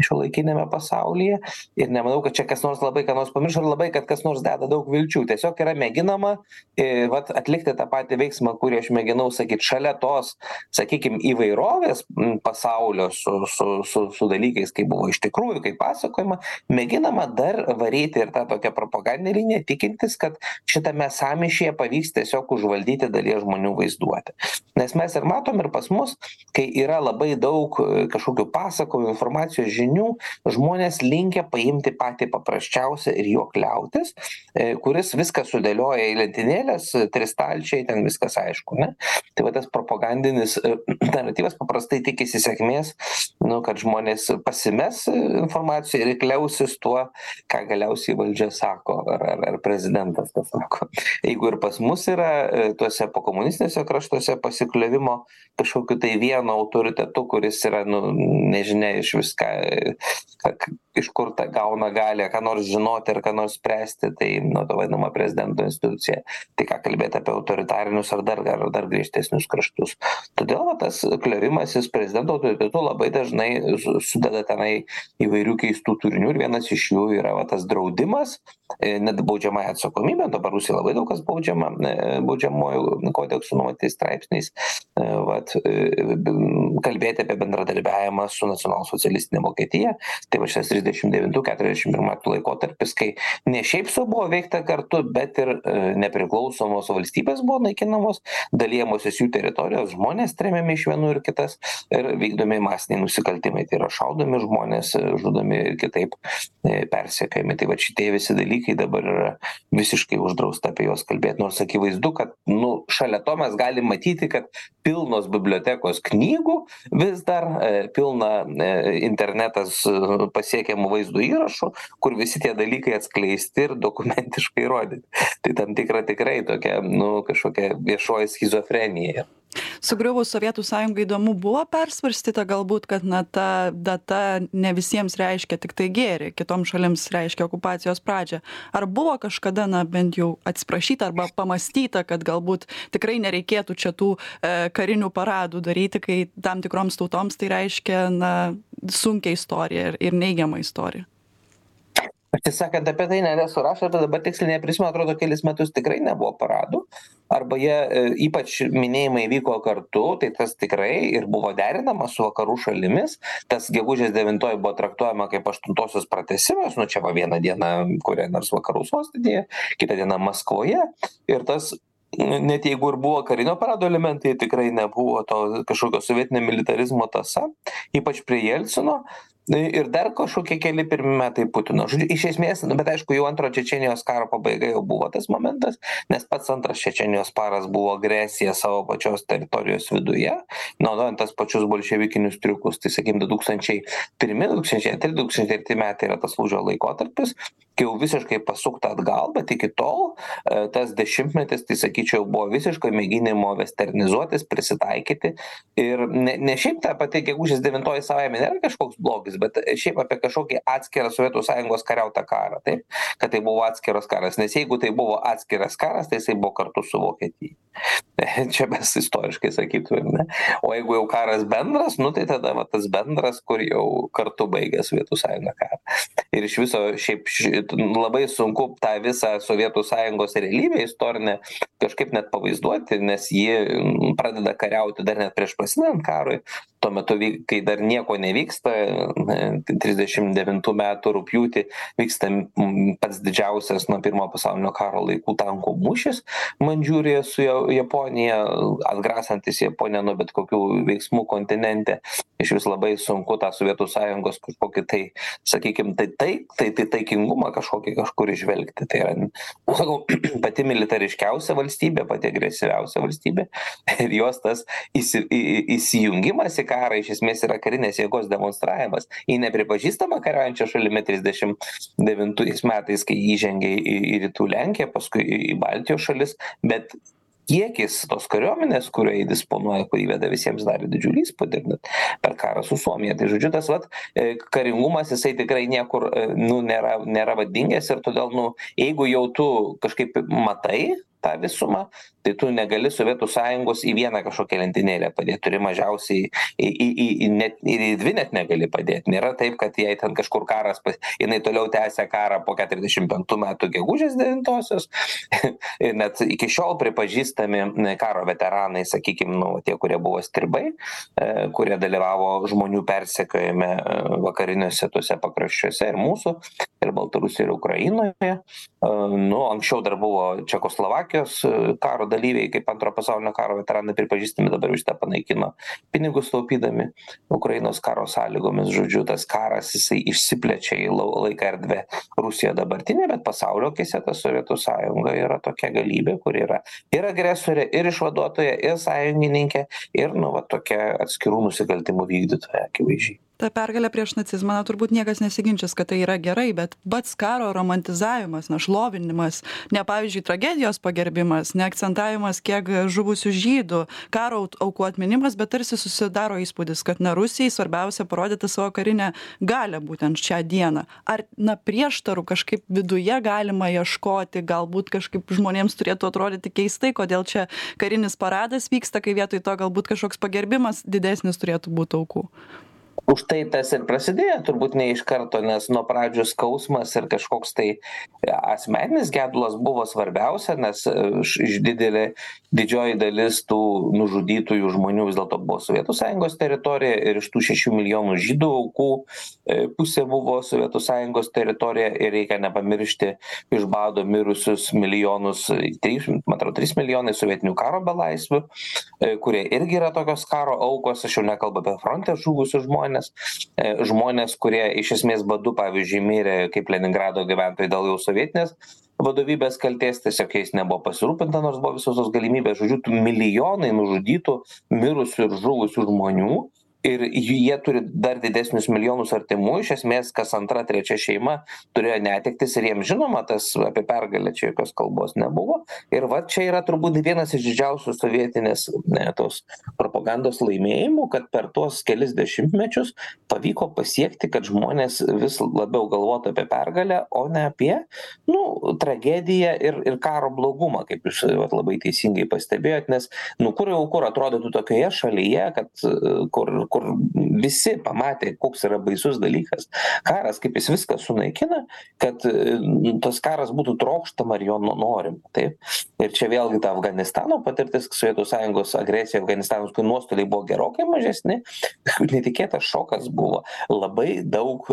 [0.04, 1.40] šiuolaikiniame pasaulyje
[1.80, 4.44] ir nemanau kad čia kas nors labai ką nors pamiršo ir labai kad kas nors
[4.46, 6.38] deda daug vilčių tiesiog yra mėginama
[6.80, 10.34] i vat atlikti tą patį veiksmą kurį aš mėginau sakyt šalia tos
[10.74, 12.06] sakykim įvairovės
[12.44, 18.24] pasaulio su su su su dalykais kaip buvo iš tikrųjų kaip pasakojama mėginama dar varyti
[18.24, 24.34] ir tą tokią propagandinę liniją tikintis kad šitame sąmyšyje pavyks tiesiog užvaldyti dalies žmonių vaizduotę.
[24.80, 26.16] Nes mes ir matom ir pas mus
[26.56, 27.78] kai yra labai daug
[28.14, 30.10] kažkokių pasakojimų informacijos žinių
[30.50, 34.16] žmonės linkę paimti patį paprasčiausią ir juo kliautis
[34.82, 38.94] kuris vis viską sudėlioja į lentynėles trys stalčiai ten viskas aišku ne?
[39.34, 40.60] Tai va tas propagandinis
[41.16, 42.94] naratyvas paprastai tikisi sėkmės
[43.44, 47.10] nu kad žmonės pasimes informacijoj ir kliausis tuo
[47.50, 50.90] ką galiausiai valdžia sako ar ar ar prezidentas pasako
[51.24, 55.24] jeigu ir pas mus yra tuose pokomunistiniuose kraštuose pasikliovimo
[55.60, 59.52] kažkokiu tai vienu autoritetu kuris yra nu nežinia išvis ką
[60.44, 64.66] ką iš kur ta gauna galią ką nors žinoti ar ką nors spręsti tai nu
[64.68, 66.22] ta vadinama prezidento institucija.
[66.60, 69.96] Tai ką kalbėt apie autoritarinius ar dar ar dar griežtesnius kraštus.
[70.40, 73.50] Todėl va tas kliovimasis prezidento autoritetu labai dažnai
[73.80, 74.84] su sudeda tenai
[75.24, 78.38] įvairių keistų turinių ir vienas iš jų yra va tas draudimas
[78.82, 81.72] net baudžiamąja atsakomybe dabar rusijoj labai daug kas baudžiama
[82.26, 84.52] baudžiamuoju kodeksu numatytais straipsniais
[84.98, 85.54] vat
[86.84, 89.96] kalbėti apie bendradarbiavimą su nacionalsocialistine vokietija.
[90.30, 93.10] Tai va šitas trisdešim devintų keturiasdešim pirmų metų laikotarpis kai
[93.50, 95.54] ne šiaip sau buvo veikta kartu bet ir
[96.00, 98.22] nepriklausomos valstybės buvo naikinamos
[98.54, 101.58] dalijamosios jų teritorijos žmonės tremiami iš vienų ir kitas
[101.94, 103.66] ir vykdomi masiniai nusikaltimai.
[103.70, 106.16] Tai yra šaudomi žmonės žudomi ir kitaip
[106.64, 107.58] persekiojami.
[107.60, 109.32] Tai vat šitie visi dalykai dabar yra
[109.76, 111.42] visiškai uždrausta apie juos kalbėt.
[111.42, 114.50] Nors akivaizdu kad nu šalia to mes galim matyti kad
[114.84, 116.58] pilnos bibliotekos knygų
[117.02, 117.48] vis dar
[117.96, 118.32] pilna
[119.00, 119.82] internetas
[120.36, 121.72] pasiekiamų vaizdo įrašų
[122.04, 127.74] kur visi tie dalykai atskleisti ir dokumentiškai įrodyti tai tam tikra tikrai tokia nu kažkokia
[127.80, 129.28] viešoji skizofrenija
[129.84, 135.90] sugriuvus sovietų sąjungai įdomu buvo persvarstyta galbūt kad na ta data ne visiems reiškia tiktai
[135.94, 138.42] gėrį kitoms šalims reiškia okupacijos pradžią.
[138.74, 144.14] Ar buvo kažkada na bent jau atsiprašyta arba pamąstyta kad galbūt tikrai nereikėtų čia tų
[144.42, 148.34] e karinių paradų daryti kai tam tikroms tautoms tai reiškia na
[148.90, 151.13] sunkią istoriją ir ir neigiamą istoriją
[152.42, 156.34] tiesą sakant apie tai nesu rašęs bet dabar tiksliai neprisimenu atrodo kelis metus tikrai nebuvo
[156.40, 156.82] paradų.
[157.34, 157.76] Arba jie
[158.26, 163.20] ypač minėjimai vyko kartu tai tas tikrai ir buvo derinama su vakarų šalimis.
[163.52, 167.74] Tas gegužės devintoji buvo traktuojama kaip aštuntosios pratęsimas nu čia va vieną dieną
[168.06, 169.48] kurioj nors vakarų sostinėje
[169.82, 170.88] kitą dieną maskvoje.
[171.30, 171.74] Ir tas
[172.18, 177.48] net jeigu ir buvo karinio parado elementai tikrai nebuvo to kažkokio sovietinio militarizmo tąsa
[177.98, 179.04] ypač prie jelcino
[179.52, 181.88] ir dar kažkokie keli pirmi metai putino.
[181.92, 185.80] Žodžiu iš esmės nu bet aišku jau antro čečėnijos karo pabaiga jau buvo tas momentas
[186.12, 190.32] nes pats antras čečėnijos karas buvo agresija savo pačios teritorijos viduje
[190.80, 192.80] naudojant tas pačius bolševikinius triukus.
[192.80, 193.84] Tai sakykim du tūkstančiai
[194.22, 197.36] pirmi du tūkstančiai antri du tūkstančiai treti metai yra tas lūžio laikotarpis
[197.74, 200.14] kai jau visiškai pasukta atgal bet iki tol
[200.74, 205.34] tas dešimtmetis tai sakyčiau buvo visiško mėginimo vesternizuotis prisitaikyti.
[205.82, 210.20] Ir ne ne šiaip ta pati gegužės devintoji savaime nėra kažkoks blogis bet šiaip apie
[210.24, 212.86] kažkokį atskirą sovietų sąjungos kariautą karą taip
[213.22, 216.84] kad tai buvo atskiras karas nes jeigu tai buvo atskiras karas tai jisai buvo kartu
[216.84, 217.56] su vokietija.
[218.54, 220.26] Čia mes istoriškai sakytumėm ne?
[220.66, 224.84] O jeigu jau karas bendras nu tai tada va tas bendras kur jau kartu baigė
[224.86, 225.80] sovietų sąjunga karą.
[226.34, 231.40] Ir iš viso šiaip ši labai sunku tą visą sovietų sąjungos realybę istorinę
[231.84, 236.40] kažkaip net pavaizduoti nes ji pradeda kariauti dar net prieš prasidedant karui.
[236.84, 237.18] Tuo metu
[237.50, 238.74] kai dar nieko nevyksta
[239.70, 241.66] trisdešim devintų metų rugpjūtį
[242.02, 242.32] vyksta
[243.04, 246.24] pats didžiausias nuo pirmo pasaulinio karo laikų tankų mūšis
[246.64, 248.42] mandžiūrijoj su japonija
[248.90, 252.00] atgrasantis japoniją nuo bet kokių veiksmų kontinente.
[252.44, 255.02] Išvis labai sunku tą sovietų sąjungos kažkokį tai
[255.48, 259.30] sakykim tai tai tai tai taikingumą kažkokį kažkur įžvelgti tai yra nu
[259.78, 260.02] sakau
[260.44, 263.48] pati militariškiausia valstybė pati agresyviausia valstybė
[264.06, 264.66] ir jos tas
[264.98, 265.42] įsi į
[265.78, 271.56] įsijungimas į karą iš esmės yra karinės jėgos demonstravimas ji nepripažįstama kariaujančia šalimi trisdešim
[271.98, 276.96] devintais metais kai įžengė į į rytų lenkiją paskui į baltijos šalis bet
[277.50, 281.90] kiekis tos kariuomenės kuria ji disponuoja kur įveda visiems darė didžiulį įspūdį net
[282.24, 283.18] per karą su suomija.
[283.20, 283.90] Tai žodžiu tas vat
[284.56, 286.10] karingumas jisai tikrai niekur
[286.40, 288.46] nu nėra nėra vat dingęs ir todėl nu
[288.80, 289.48] jeigu jau tu
[289.84, 291.88] kažkaip matai tą visumą
[292.24, 296.30] tai tu negali sovietų sąjungos į vieną kažkokią lentynėlę padėt turi mažiausiai
[296.62, 299.96] į į į į net ir į dvi net negali padėt nėra taip kad jei
[300.00, 304.88] ten kažkur karas pas jinai toliau tęsia karą po keturiasdešim penktų metų gegužės devintosios
[305.86, 307.66] ir net iki šiol pripažįstami
[308.00, 310.70] karo veteranai sakykim nu tie kurie buvo stribai
[311.56, 313.72] kurie dalyvavo žmonių persekiojime
[314.24, 316.38] vakariniuose tuose pakraščiuose ir mūsų
[316.84, 318.34] ir baltarusijoj ir ukrainoje
[319.30, 321.38] nu anksčiau dar buvo čekoslovakijos
[321.82, 325.54] karo dalyviai kaip antro pasaulinio karo veteranai pripažįstami dabar jau šitą panaikino
[325.94, 326.90] pinigus taupydami
[327.32, 328.72] ukrainos karo sąlygomis.
[328.74, 331.80] Žodžiu tas karas jisai išsiplečia į lau laiką erdvę
[332.20, 336.62] rusija dabartinė bet pasaulio akyse ta sovietų sąjunga yra tokia galybė kuri yra
[336.96, 339.68] ir agresorė ir išvaduotoja ir sąjungininkė
[340.00, 345.20] ir nu va tokia atskirų nusikaltimų vykdytoja akivaizdžiai ta pergalė prieš nacizmą na turbūt niekas
[345.20, 349.42] nesiginčys kad tai yra gerai bet pats karo romantizavimas na šlovinimas
[349.76, 353.82] ne pavyzdžiui tragedijos pagerbimas ne akcentavimas kiek žuvusių žydų
[354.16, 359.12] karo aukų atminimas bet tarsi susidaro įspūdis kad na rusijai svarbiausia parodyti savo karinę
[359.44, 360.86] galią būtent šią dieną.
[361.04, 367.50] Ar na prieštarų kažkaip viduje galima ieškoti galbūt kažkaip žmonėms turėtų atrodyti keistai kodėl čia
[367.82, 372.30] karinis paradas vyksta kai vietoj to galbūt kažkoks pagerbimas didesnis turėtų būt aukų
[373.06, 377.52] už tai tas ir prasidėjo turbūt ne iš karto nes nuo pradžių skausmas ir kažkoks
[377.58, 377.68] tai
[378.24, 382.14] asmeninis gedulas buvo svarbiausia nes iš didelė
[382.56, 383.60] didžioji dalis tų
[383.98, 388.90] nužudytųjų žmonių vis dėlto buvo sovietų sąjungos teritorija ir iš tų šešių milijonų žydų aukų
[389.76, 393.12] pusė buvo sovietų sąjungos teritorija ir reikia nepamiršti
[393.58, 395.50] iš bado mirusius milijonus
[395.84, 398.46] trys man atrodo trys milijonai sovietinių karo belaisvių
[399.26, 403.12] kurie irgi yra tokios karo aukos aš jau nekalbu apie fronte žuvusius žmones žmonės
[403.90, 408.56] žmonės kurie iš esmės badu pavyzdžiui mirė kaip leningrado gyventojai dėl jau sovietinės
[409.04, 412.60] vadovybės kaltės tiesiog jais nebuvo pasirūpinta nors buvo visos tos galimybės.
[412.60, 414.38] Žodžiu milijonai nužudytų
[414.74, 416.38] mirusių ir žuvusių žmonių
[416.84, 421.38] ir jie turi dar didesnius milijonus artimųjų iš esmės kas antra trečia šeima
[421.76, 425.62] turėjo netektis ir jiem žinoma tas apie pergalę čia jokios kalbos nebuvo.
[425.96, 429.42] Ir va čia yra turbūt vienas iš didžiausių sovietinės ne tos
[429.80, 432.94] propagandos laimėjimų kad per tuos kelis dešimtmečius
[433.32, 437.78] pavyko pasiekti kad žmonės vis labiau galvotų apie pergalę o ne apie
[438.28, 442.92] nu tragediją ir ir karo blogumą kaip jūs vat labai teisingai pastebėjot.
[442.92, 443.08] Nes
[443.40, 445.88] nu kur jau kur atrodytų tokioje šalyje kad
[446.34, 446.90] kur kur
[447.44, 449.70] visi pamatė koks yra baisus dalykas.
[450.08, 451.64] Karas kaip jis viską sunaikina
[452.02, 452.24] kad
[453.04, 455.58] tas karas būtų trokštama ir jo no norima taip.
[456.04, 461.40] Ir čia vėlgi ta afganistano patirtis sovietų sąjungos agresija afganistanui kai nuostoliai buvo gerokai mažesni
[462.14, 463.44] netikėtas šokas buvo.
[463.72, 464.68] Labai daug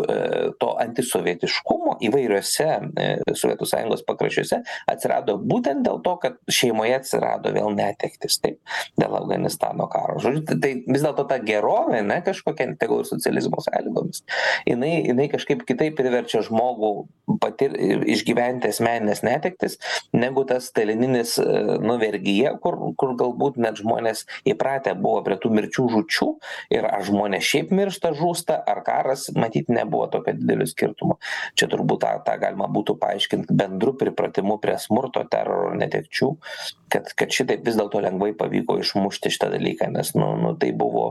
[0.61, 2.69] to antisovietiškumo įvairiose
[3.37, 8.59] sovietų sąjungos pakraščiuose atsirado būtent dėl to kad šeimoje atsirado vėl netektys taip
[8.99, 10.19] dėl afganistano karo.
[10.23, 14.23] Žodžiu tai vis dėlto ta gerovė ane kažkokia tegul ir socializmo sąlygomis.
[14.67, 16.91] Jinai jinai kažkaip kitaip priverčia žmogų
[17.41, 17.75] patir
[18.11, 19.77] išgyventi asmenines netektis
[20.13, 21.37] negu tas stalininis
[21.81, 26.29] nu vergija kur kur galbūt net žmonės įpratę buvo prie tų mirčių žūčių
[26.77, 31.17] ir ar žmonės šiaip miršta žūsta ar karas matyt nebuvo tokio didelio skirtumo.
[31.55, 36.31] Čia turbūt tą tą galima būtų paaiškint bendru pripratimu prie smurto teroro netekčių
[36.91, 41.07] kad kad šitaip vis dėlto lengvai pavyko išmušti šitą dalyką nes nu nu tai buvo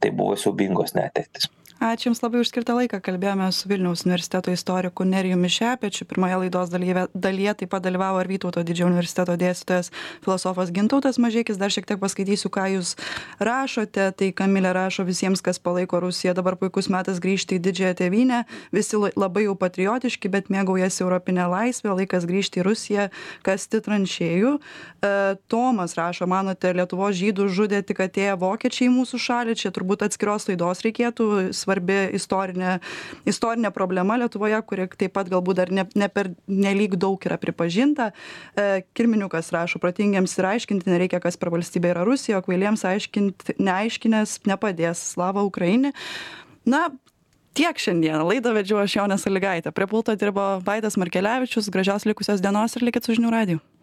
[0.00, 1.50] tai buvo siaubingos netektys
[1.84, 2.98] ačiū jums labai už skirtą laiką.
[3.04, 6.06] Kalbėjome su vilniaus universiteto istoriku nerijumi šepečiu.
[6.08, 9.90] Pirmoje laidos dalyve dalyje taip pat dalyvavo ir vytauto didžiojo universiteto dėstytojas
[10.24, 11.58] filosofas gintautas mažeikis.
[11.60, 12.94] Dar šiek tiek paskaitysiu ką jūs
[13.36, 14.06] rašote.
[14.16, 18.40] Tai kamilė rašo visiems kas palaiko rusiją dabar puikus metas grįžti į didžiąją tėvynę.
[18.72, 23.08] Visi labai jau patriotiški bet mėgaujasi europine laisve laikas grįžti į rusiją
[23.44, 24.56] kasti tranšėjų.
[25.52, 29.58] Tomas rašo manote lietuvos žydus žudė tik atėję vokiečiai į mūsų šalį?
[29.60, 32.78] Čia turbūt atskiros laidos reikėtų svarbi istorinė
[33.26, 38.12] istorinė problema lietuvoje kuri taip pat galbūt dar ne ne pernelyg daug yra pripažinta.
[38.94, 44.44] Kirminiukas rašo protingiems ir aiškinti nereikia kas per valstybė yra rusija o kvailiems aiškint neaiškinęs
[44.46, 45.02] nepadės.
[45.14, 45.92] Slava ukraini.
[46.66, 46.88] Na
[47.54, 51.70] tiek šiandien laidą vedžiau aš jonė salygaitė prie pulto dirbo vaidas markelevičius.
[51.70, 53.73] Gražios likusios dienos ir likit su žinių radiju